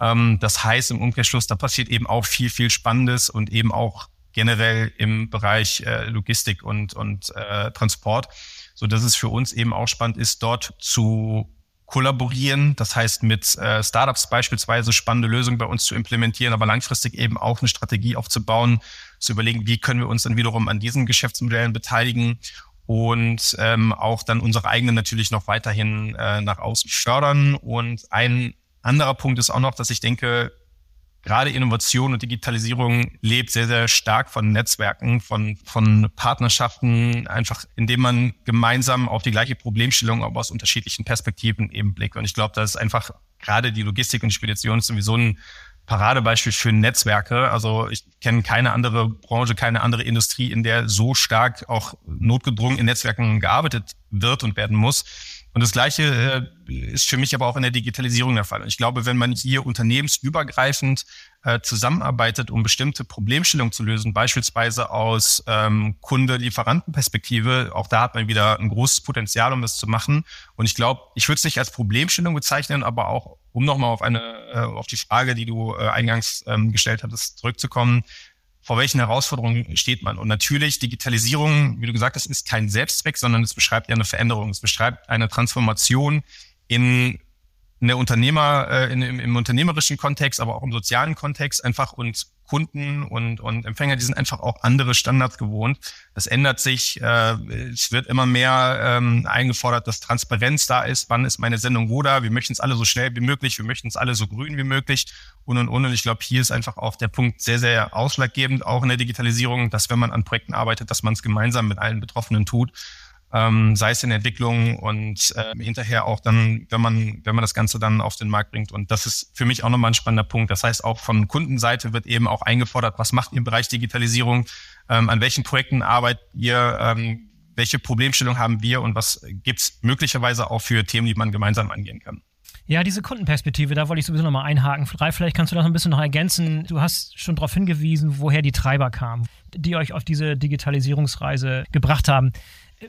[0.01, 4.09] Ähm, das heißt im Umkehrschluss, da passiert eben auch viel, viel Spannendes und eben auch
[4.33, 8.27] generell im Bereich äh, Logistik und, und äh, Transport,
[8.73, 11.53] so dass es für uns eben auch spannend ist, dort zu
[11.85, 17.15] kollaborieren, das heißt mit äh, Startups beispielsweise spannende Lösungen bei uns zu implementieren, aber langfristig
[17.15, 18.79] eben auch eine Strategie aufzubauen,
[19.19, 22.39] zu überlegen, wie können wir uns dann wiederum an diesen Geschäftsmodellen beteiligen
[22.85, 27.55] und ähm, auch dann unsere eigenen natürlich noch weiterhin äh, nach außen fördern.
[27.55, 30.51] Und ein anderer Punkt ist auch noch, dass ich denke,
[31.23, 38.01] gerade Innovation und Digitalisierung lebt sehr, sehr stark von Netzwerken, von, von Partnerschaften, einfach indem
[38.01, 42.15] man gemeinsam auf die gleiche Problemstellung, aber aus unterschiedlichen Perspektiven eben blickt.
[42.15, 45.37] Und ich glaube, da ist einfach gerade die Logistik und Spedition sowieso ein
[45.85, 47.51] Paradebeispiel für Netzwerke.
[47.51, 52.77] Also ich kenne keine andere Branche, keine andere Industrie, in der so stark auch notgedrungen
[52.77, 55.03] in Netzwerken gearbeitet wird und werden muss.
[55.53, 58.61] Und das Gleiche äh, ist für mich aber auch in der Digitalisierung der Fall.
[58.61, 61.05] Und ich glaube, wenn man hier unternehmensübergreifend
[61.43, 68.29] äh, zusammenarbeitet, um bestimmte Problemstellungen zu lösen, beispielsweise aus ähm, Kunde-Lieferanten-Perspektive, auch da hat man
[68.29, 70.23] wieder ein großes Potenzial, um das zu machen.
[70.55, 74.01] Und ich glaube, ich würde es nicht als Problemstellung bezeichnen, aber auch, um nochmal auf
[74.01, 74.21] eine,
[74.53, 78.03] äh, auf die Frage, die du äh, eingangs ähm, gestellt hattest, zurückzukommen,
[78.61, 80.17] vor welchen Herausforderungen steht man.
[80.17, 84.05] Und natürlich, Digitalisierung, wie du gesagt hast, ist kein Selbstzweck, sondern es beschreibt ja eine
[84.05, 84.49] Veränderung.
[84.49, 86.23] Es beschreibt eine Transformation
[86.67, 87.19] in
[87.79, 92.27] der Unternehmer, äh, in, im, im unternehmerischen Kontext, aber auch im sozialen Kontext einfach und
[92.51, 95.79] Kunden und, und Empfänger, die sind einfach auch andere Standards gewohnt.
[96.13, 97.01] Das ändert sich.
[97.01, 97.35] Äh,
[97.71, 101.09] es wird immer mehr ähm, eingefordert, dass Transparenz da ist.
[101.09, 102.23] Wann ist meine Sendung wo da?
[102.23, 103.57] Wir möchten es alle so schnell wie möglich.
[103.57, 105.05] Wir möchten es alle so grün wie möglich.
[105.45, 105.85] Und und und.
[105.85, 108.97] Und ich glaube, hier ist einfach auch der Punkt sehr, sehr ausschlaggebend, auch in der
[108.97, 112.73] Digitalisierung, dass wenn man an Projekten arbeitet, dass man es gemeinsam mit allen Betroffenen tut
[113.33, 117.53] ähm, sei es in Entwicklung und äh, hinterher auch dann, wenn man, wenn man das
[117.53, 118.71] Ganze dann auf den Markt bringt.
[118.71, 120.51] Und das ist für mich auch nochmal ein spannender Punkt.
[120.51, 124.45] Das heißt, auch von Kundenseite wird eben auch eingefordert, was macht ihr im Bereich Digitalisierung?
[124.91, 130.51] ähm, an welchen Projekten arbeitet ihr, ähm, welche Problemstellung haben wir und was gibt's möglicherweise
[130.51, 132.21] auch für Themen, die man gemeinsam angehen kann.
[132.65, 134.87] Ja, diese Kundenperspektive, da wollte ich sowieso nochmal einhaken.
[134.97, 136.63] Ralf, vielleicht kannst du das ein bisschen noch ergänzen.
[136.67, 142.07] Du hast schon darauf hingewiesen, woher die Treiber kamen, die euch auf diese Digitalisierungsreise gebracht
[142.07, 142.31] haben.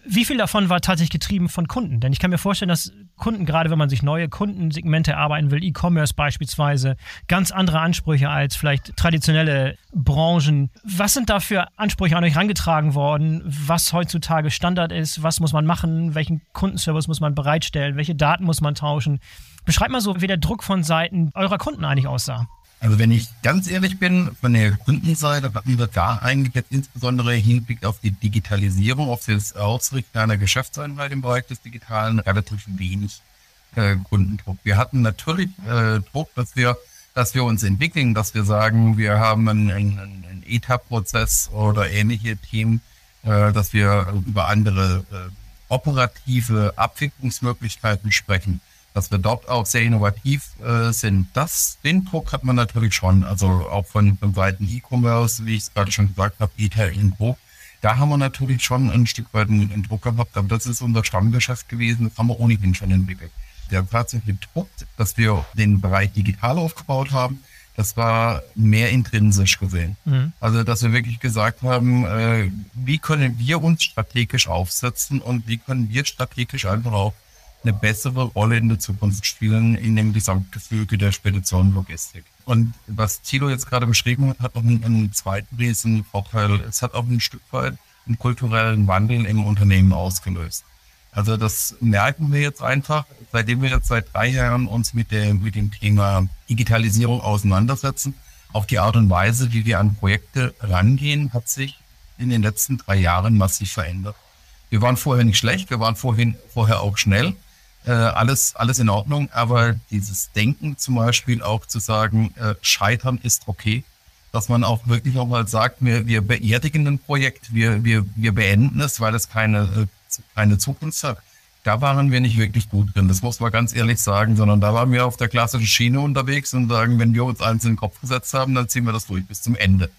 [0.07, 2.01] Wie viel davon war tatsächlich getrieben von Kunden?
[2.01, 5.63] Denn ich kann mir vorstellen, dass Kunden, gerade wenn man sich neue Kundensegmente erarbeiten will,
[5.63, 6.97] E-Commerce beispielsweise,
[7.29, 10.71] ganz andere Ansprüche als vielleicht traditionelle Branchen.
[10.83, 13.43] Was sind da für Ansprüche an euch herangetragen worden?
[13.45, 15.23] Was heutzutage Standard ist?
[15.23, 16.15] Was muss man machen?
[16.15, 17.97] Welchen Kundenservice muss man bereitstellen?
[17.97, 19.21] Welche Daten muss man tauschen?
[19.67, 22.47] Beschreib mal so, wie der Druck von Seiten eurer Kunden eigentlich aussah.
[22.83, 27.33] Also wenn ich ganz ehrlich bin, von der Kundenseite hatten wir da eigentlich jetzt insbesondere
[27.33, 33.23] Hinblick auf die Digitalisierung, auf das Ausrichten einer Geschäftseinheit im Bereich des Digitalen relativ wenig
[33.77, 34.59] äh, Kundendruck.
[34.65, 36.77] Wir hatten natürlich äh, Druck, dass wir,
[37.15, 42.37] dass wir uns entwickeln, dass wir sagen, wir haben einen, einen, einen ETA-Prozess oder ähnliche
[42.37, 42.81] Themen,
[43.23, 45.31] äh, dass wir über andere äh,
[45.69, 48.61] operative Abwicklungsmöglichkeiten sprechen
[48.95, 51.29] dass wir dort auch sehr innovativ äh, sind.
[51.33, 55.63] Das, den Druck hat man natürlich schon, also auch von, von Seiten E-Commerce, wie ich
[55.63, 57.39] es gerade schon gesagt habe, E-Tail in Druck.
[57.81, 60.83] Da haben wir natürlich schon ein Stück weit einen, einen, Druck gehabt, aber das ist
[60.83, 63.33] unser Stammgeschäft gewesen, das haben wir ohnehin schon entwickelt.
[63.71, 67.41] Der tatsächliche Druck, dass wir den Bereich digital aufgebaut haben,
[67.75, 69.97] das war mehr intrinsisch gesehen.
[70.05, 70.33] Mhm.
[70.41, 75.57] Also, dass wir wirklich gesagt haben, äh, wie können wir uns strategisch aufsetzen und wie
[75.57, 77.15] können wir strategisch einfach auch
[77.65, 82.25] eine bessere Rolle in der Zukunft spielen in dem Gesamtgefüge der Spedition und Logistik.
[82.45, 86.61] Und was Thilo jetzt gerade beschrieben hat, hat noch einen, einen zweiten riesen Vorteil.
[86.69, 90.65] Es hat auch ein Stück weit einen kulturellen Wandel im Unternehmen ausgelöst.
[91.13, 95.35] Also das merken wir jetzt einfach, seitdem wir jetzt seit drei Jahren uns mit, der,
[95.35, 98.15] mit dem Thema Digitalisierung auseinandersetzen.
[98.53, 101.79] Auch die Art und Weise, wie wir an Projekte rangehen, hat sich
[102.19, 104.17] in den letzten drei Jahren massiv verändert.
[104.71, 107.37] Wir waren vorher nicht schlecht, wir waren vorhin, vorher auch schnell
[107.87, 113.19] äh, alles, alles in Ordnung, aber dieses Denken zum Beispiel auch zu sagen, äh, Scheitern
[113.23, 113.85] ist okay,
[114.31, 118.33] dass man auch wirklich auch mal sagt, wir, wir beerdigen ein Projekt, wir, wir, wir
[118.33, 121.19] beenden es, weil es keine, äh, keine Zukunft hat.
[121.65, 124.75] Da waren wir nicht wirklich gut drin, das muss man ganz ehrlich sagen, sondern da
[124.75, 127.77] waren wir auf der klassischen Schiene unterwegs und sagen, wenn wir uns eins in den
[127.77, 129.91] Kopf gesetzt haben, dann ziehen wir das durch bis zum Ende.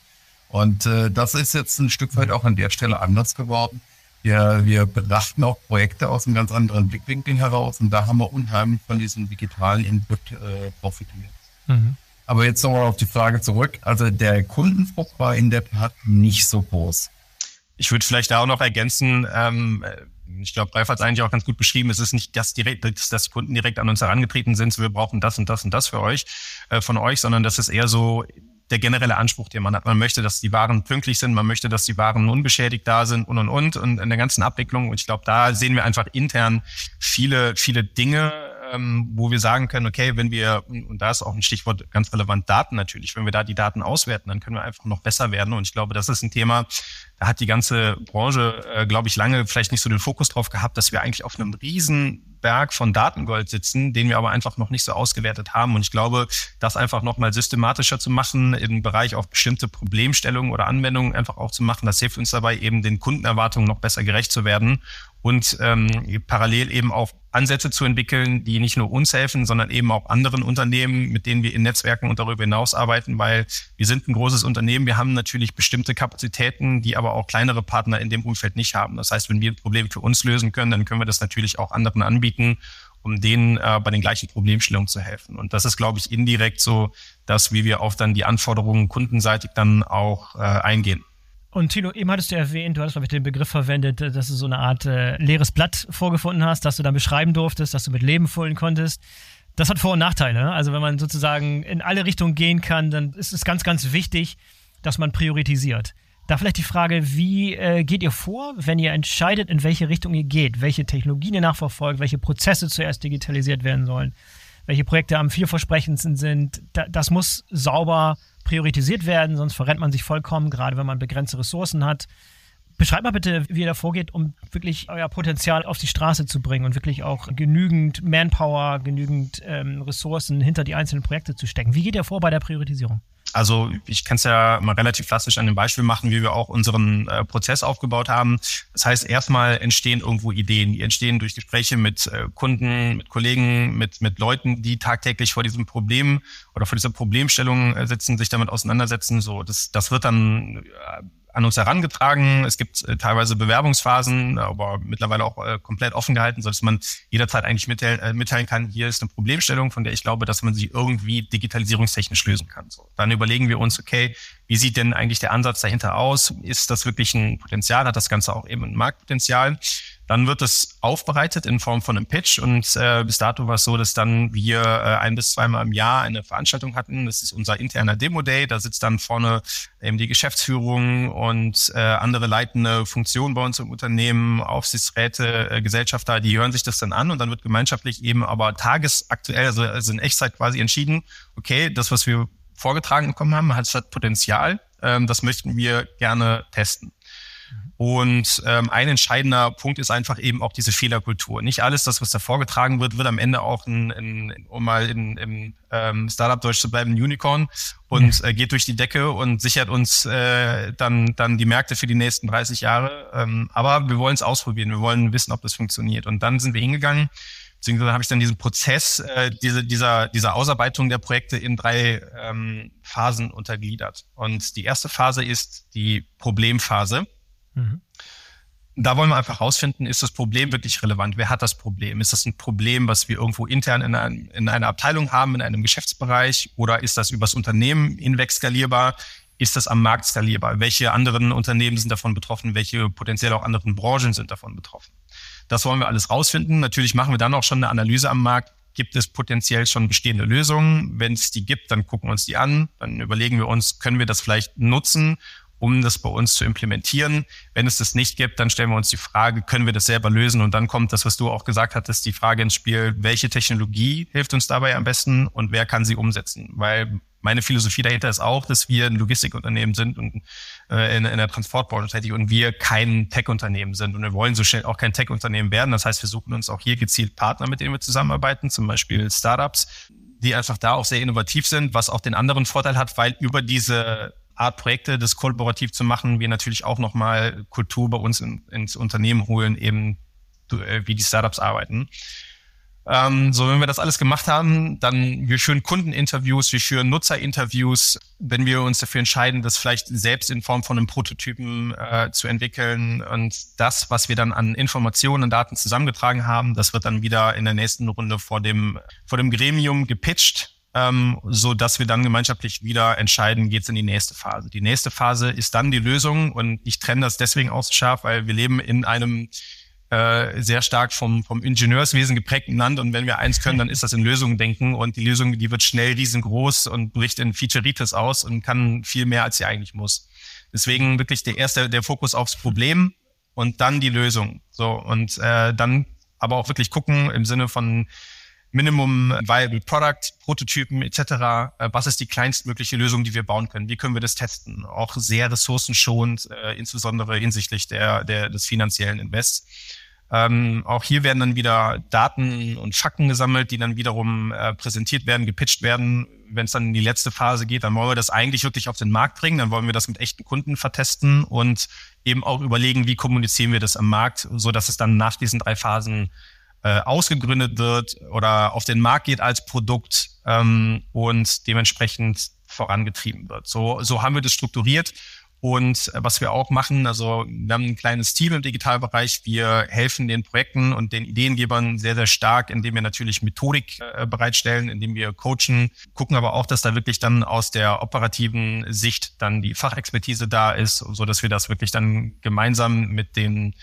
[0.50, 3.82] Und äh, das ist jetzt ein Stück weit auch an der Stelle anders geworden.
[4.24, 8.34] Wir, wir betrachten auch Projekte aus einem ganz anderen Blickwinkel heraus und da haben wir
[8.34, 11.30] unheimlich von diesem digitalen Input äh, profitiert.
[11.68, 11.98] Mhm.
[12.26, 13.80] Aber jetzt nochmal auf die Frage zurück.
[13.82, 17.10] Also der Kundendruck war in der Tat nicht so groß.
[17.76, 19.84] Ich würde vielleicht da auch noch ergänzen, ähm,
[20.40, 21.90] ich glaube, Ralf hat es eigentlich auch ganz gut beschrieben.
[21.90, 24.90] Es ist nicht das direkt, dass die Kunden direkt an uns herangetreten sind, so wir
[24.90, 26.26] brauchen das und das und das für euch,
[26.70, 28.26] äh, von euch, sondern das ist eher so
[28.70, 29.86] der generelle Anspruch, den man hat.
[29.86, 33.28] Man möchte, dass die Waren pünktlich sind, man möchte, dass die Waren unbeschädigt da sind
[33.28, 34.90] und und und und in der ganzen Abwicklung.
[34.90, 36.64] Und ich glaube, da sehen wir einfach intern
[37.00, 38.34] viele, viele Dinge,
[38.74, 42.12] ähm, wo wir sagen können, okay, wenn wir, und da ist auch ein Stichwort ganz
[42.12, 45.32] relevant, Daten natürlich, wenn wir da die Daten auswerten, dann können wir einfach noch besser
[45.32, 45.54] werden.
[45.54, 46.66] Und ich glaube, das ist ein Thema,
[47.20, 50.50] da hat die ganze Branche, äh, glaube ich, lange vielleicht nicht so den Fokus drauf
[50.50, 54.58] gehabt, dass wir eigentlich auf einem riesen Berg von Datengold sitzen, den wir aber einfach
[54.58, 55.74] noch nicht so ausgewertet haben.
[55.74, 56.28] Und ich glaube,
[56.60, 61.50] das einfach nochmal systematischer zu machen, im Bereich auf bestimmte Problemstellungen oder Anwendungen einfach auch
[61.50, 64.84] zu machen, das hilft uns dabei, eben den Kundenerwartungen noch besser gerecht zu werden
[65.24, 69.92] und ähm, parallel eben auch Ansätze zu entwickeln, die nicht nur uns helfen, sondern eben
[69.92, 74.08] auch anderen Unternehmen, mit denen wir in Netzwerken und darüber hinaus arbeiten, weil wir sind
[74.08, 78.24] ein großes Unternehmen, wir haben natürlich bestimmte Kapazitäten, die aber auch kleinere Partner in dem
[78.24, 78.98] Umfeld nicht haben.
[78.98, 81.60] Das heißt, wenn wir ein Problem für uns lösen können, dann können wir das natürlich
[81.60, 82.58] auch anderen anbieten,
[83.02, 85.38] um denen äh, bei den gleichen Problemstellungen zu helfen.
[85.38, 86.94] Und das ist, glaube ich, indirekt so,
[87.26, 91.04] dass wie wir auf dann die Anforderungen kundenseitig dann auch äh, eingehen.
[91.54, 94.34] Und Tilo, eben hattest du erwähnt, du hattest, glaube ich, den Begriff verwendet, dass du
[94.34, 97.92] so eine Art äh, leeres Blatt vorgefunden hast, dass du dann beschreiben durftest, dass du
[97.92, 99.02] mit Leben füllen konntest.
[99.56, 100.42] Das hat Vor- und Nachteile.
[100.42, 100.52] Ne?
[100.52, 104.38] Also wenn man sozusagen in alle Richtungen gehen kann, dann ist es ganz, ganz wichtig,
[104.82, 105.94] dass man priorisiert.
[106.28, 110.16] Da vielleicht die Frage, wie äh, geht ihr vor, wenn ihr entscheidet, in welche Richtung
[110.16, 114.16] ihr geht, welche Technologien ihr nachverfolgt, welche Prozesse zuerst digitalisiert werden sollen,
[114.66, 116.62] welche Projekte am vielversprechendsten sind.
[116.74, 121.38] Da, das muss sauber priorisiert werden, sonst verrennt man sich vollkommen, gerade wenn man begrenzte
[121.38, 122.08] Ressourcen hat.
[122.78, 126.42] Beschreibt mal bitte, wie ihr da vorgeht, um wirklich euer Potenzial auf die Straße zu
[126.42, 131.76] bringen und wirklich auch genügend Manpower, genügend ähm, Ressourcen hinter die einzelnen Projekte zu stecken.
[131.76, 133.02] Wie geht ihr vor bei der Priorisierung?
[133.34, 136.50] Also ich kann es ja mal relativ klassisch an dem Beispiel machen, wie wir auch
[136.50, 138.40] unseren äh, Prozess aufgebaut haben.
[138.74, 140.74] Das heißt, erstmal entstehen irgendwo Ideen.
[140.74, 145.44] Die entstehen durch Gespräche mit äh, Kunden, mit Kollegen, mit, mit Leuten, die tagtäglich vor
[145.44, 146.22] diesem Problem
[146.56, 149.22] oder vor dieser Problemstellung äh, sitzen, sich damit auseinandersetzen.
[149.22, 152.46] So, das, das wird dann äh, an uns herangetragen.
[152.46, 157.44] Es gibt äh, teilweise Bewerbungsphasen, aber mittlerweile auch äh, komplett offen gehalten, sodass man jederzeit
[157.44, 160.54] eigentlich mitteilen, äh, mitteilen kann, hier ist eine Problemstellung, von der ich glaube, dass man
[160.54, 162.70] sie irgendwie digitalisierungstechnisch lösen kann.
[162.70, 164.16] So, dann überlegen wir uns, okay,
[164.48, 166.34] wie sieht denn eigentlich der Ansatz dahinter aus?
[166.44, 167.86] Ist das wirklich ein Potenzial?
[167.86, 169.58] Hat das Ganze auch eben ein Marktpotenzial?
[170.08, 173.64] Dann wird es aufbereitet in Form von einem Pitch und äh, bis dato war es
[173.64, 177.06] so, dass dann wir äh, ein bis zweimal im Jahr eine Veranstaltung hatten.
[177.06, 178.48] Das ist unser interner Demo-Day.
[178.48, 179.42] Da sitzt dann vorne
[179.82, 186.20] eben die Geschäftsführung und äh, andere leitende Funktionen bei uns im Unternehmen, Aufsichtsräte, äh, Gesellschafter,
[186.20, 189.94] die hören sich das dann an und dann wird gemeinschaftlich eben aber tagesaktuell, also, also
[189.94, 191.04] in Echtzeit quasi entschieden,
[191.38, 194.60] okay, das, was wir vorgetragen bekommen haben, hat, hat Potenzial.
[194.82, 196.92] Ähm, das möchten wir gerne testen.
[197.78, 201.42] Und ähm, ein entscheidender Punkt ist einfach eben auch diese Fehlerkultur.
[201.42, 204.90] Nicht alles, das, was da vorgetragen wird, wird am Ende auch, ein, ein, um mal
[204.90, 207.48] in, im ähm, Startup-Deutsch zu bleiben, ein Unicorn
[207.90, 211.88] und äh, geht durch die Decke und sichert uns äh, dann, dann die Märkte für
[211.88, 213.10] die nächsten 30 Jahre.
[213.14, 216.06] Ähm, aber wir wollen es ausprobieren, wir wollen wissen, ob das funktioniert.
[216.06, 217.10] Und dann sind wir hingegangen,
[217.56, 222.02] beziehungsweise habe ich dann diesen Prozess, äh, diese, dieser, dieser Ausarbeitung der Projekte in drei
[222.22, 224.06] ähm, Phasen untergliedert.
[224.14, 227.08] Und die erste Phase ist die Problemphase.
[227.54, 227.82] Mhm.
[228.76, 231.16] Da wollen wir einfach rausfinden, ist das Problem wirklich relevant?
[231.16, 232.02] Wer hat das Problem?
[232.02, 235.44] Ist das ein Problem, was wir irgendwo intern in, ein, in einer Abteilung haben, in
[235.44, 236.52] einem Geschäftsbereich?
[236.56, 238.96] Oder ist das übers Unternehmen hinweg skalierbar?
[239.38, 240.60] Ist das am Markt skalierbar?
[240.60, 242.56] Welche anderen Unternehmen sind davon betroffen?
[242.56, 244.92] Welche potenziell auch anderen Branchen sind davon betroffen?
[245.48, 246.60] Das wollen wir alles rausfinden.
[246.60, 248.54] Natürlich machen wir dann auch schon eine Analyse am Markt.
[248.74, 251.00] Gibt es potenziell schon bestehende Lösungen?
[251.00, 252.70] Wenn es die gibt, dann gucken wir uns die an.
[252.80, 255.18] Dann überlegen wir uns, können wir das vielleicht nutzen
[255.64, 257.26] um das bei uns zu implementieren.
[257.54, 260.10] Wenn es das nicht gibt, dann stellen wir uns die Frage, können wir das selber
[260.10, 260.42] lösen?
[260.42, 264.10] Und dann kommt das, was du auch gesagt hattest, die Frage ins Spiel, welche Technologie
[264.12, 266.50] hilft uns dabei am besten und wer kann sie umsetzen?
[266.56, 270.22] Weil meine Philosophie dahinter ist auch, dass wir ein Logistikunternehmen sind und
[270.70, 274.44] äh, in, in der Transportbranche tätig und wir kein Tech-Unternehmen sind und wir wollen so
[274.44, 275.72] schnell auch kein Tech-Unternehmen werden.
[275.72, 279.10] Das heißt, wir suchen uns auch hier gezielt Partner, mit denen wir zusammenarbeiten, zum Beispiel
[279.10, 283.16] Startups, die einfach da auch sehr innovativ sind, was auch den anderen Vorteil hat, weil
[283.22, 288.22] über diese Art Projekte, das kollaborativ zu machen, wir natürlich auch nochmal Kultur bei uns
[288.22, 289.98] in, ins Unternehmen holen, eben
[290.52, 291.90] äh, wie die Startups arbeiten.
[292.86, 297.98] Ähm, so, wenn wir das alles gemacht haben, dann wir führen Kundeninterviews, wir führen Nutzerinterviews.
[298.20, 302.28] Wenn wir uns dafür entscheiden, das vielleicht selbst in Form von einem Prototypen äh, zu
[302.28, 307.02] entwickeln und das, was wir dann an Informationen und Daten zusammengetragen haben, das wird dann
[307.02, 311.86] wieder in der nächsten Runde vor dem vor dem Gremium gepitcht ähm, so dass wir
[311.86, 314.50] dann gemeinschaftlich wieder entscheiden, geht's in die nächste Phase.
[314.50, 318.04] Die nächste Phase ist dann die Lösung und ich trenne das deswegen auch so scharf,
[318.04, 319.30] weil wir leben in einem
[319.94, 323.84] äh, sehr stark vom, vom Ingenieurswesen geprägten Land und wenn wir eins können, dann ist
[323.84, 327.94] das in Lösungen denken und die Lösung, die wird schnell riesengroß und bricht in Featureitis
[327.94, 330.10] aus und kann viel mehr, als sie eigentlich muss.
[330.52, 332.96] Deswegen wirklich der erste, der Fokus aufs Problem
[333.36, 334.42] und dann die Lösung.
[334.50, 335.86] So und äh, dann
[336.18, 337.88] aber auch wirklich gucken im Sinne von
[338.54, 341.00] Minimum Viable Product, Prototypen etc.
[341.00, 343.68] Äh, was ist die kleinstmögliche Lösung, die wir bauen können?
[343.68, 344.64] Wie können wir das testen?
[344.64, 349.46] Auch sehr ressourcenschonend, äh, insbesondere hinsichtlich der, der, des finanziellen Invests.
[350.12, 355.08] Ähm, auch hier werden dann wieder Daten und Fakten gesammelt, die dann wiederum äh, präsentiert
[355.08, 356.08] werden, gepitcht werden.
[356.30, 358.78] Wenn es dann in die letzte Phase geht, dann wollen wir das eigentlich wirklich auf
[358.78, 359.40] den Markt bringen.
[359.40, 361.68] Dann wollen wir das mit echten Kunden vertesten und
[362.06, 365.40] eben auch überlegen, wie kommunizieren wir das am Markt, so dass es dann nach diesen
[365.40, 366.12] drei Phasen
[366.64, 373.48] äh, ausgegründet wird oder auf den Markt geht als Produkt ähm, und dementsprechend vorangetrieben wird.
[373.48, 374.94] So, so haben wir das strukturiert.
[375.44, 379.24] Und äh, was wir auch machen, also wir haben ein kleines Team im Digitalbereich.
[379.26, 384.08] Wir helfen den Projekten und den Ideengebern sehr, sehr stark, indem wir natürlich Methodik äh,
[384.08, 389.22] bereitstellen, indem wir coachen, gucken aber auch, dass da wirklich dann aus der operativen Sicht
[389.22, 393.54] dann die Fachexpertise da ist, so dass wir das wirklich dann gemeinsam mit den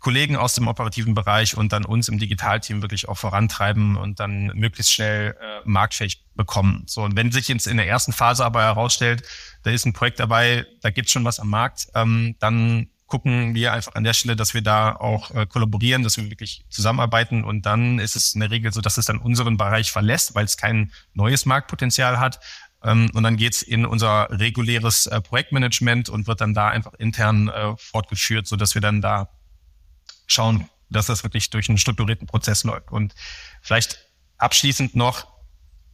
[0.00, 4.46] Kollegen aus dem operativen Bereich und dann uns im Digitalteam wirklich auch vorantreiben und dann
[4.54, 6.84] möglichst schnell äh, marktfähig bekommen.
[6.86, 9.22] So, und wenn sich jetzt in der ersten Phase aber herausstellt,
[9.62, 13.72] da ist ein Projekt dabei, da gibt's schon was am Markt, ähm, dann gucken wir
[13.72, 17.66] einfach an der Stelle, dass wir da auch äh, kollaborieren, dass wir wirklich zusammenarbeiten und
[17.66, 20.56] dann ist es in der Regel so, dass es dann unseren Bereich verlässt, weil es
[20.56, 22.40] kein neues Marktpotenzial hat.
[22.82, 27.48] Ähm, und dann geht's in unser reguläres äh, Projektmanagement und wird dann da einfach intern
[27.48, 29.28] äh, fortgeführt, so dass wir dann da
[30.32, 32.90] schauen, dass das wirklich durch einen strukturierten Prozess läuft.
[32.90, 33.14] Und
[33.62, 33.98] vielleicht
[34.38, 35.26] abschließend noch,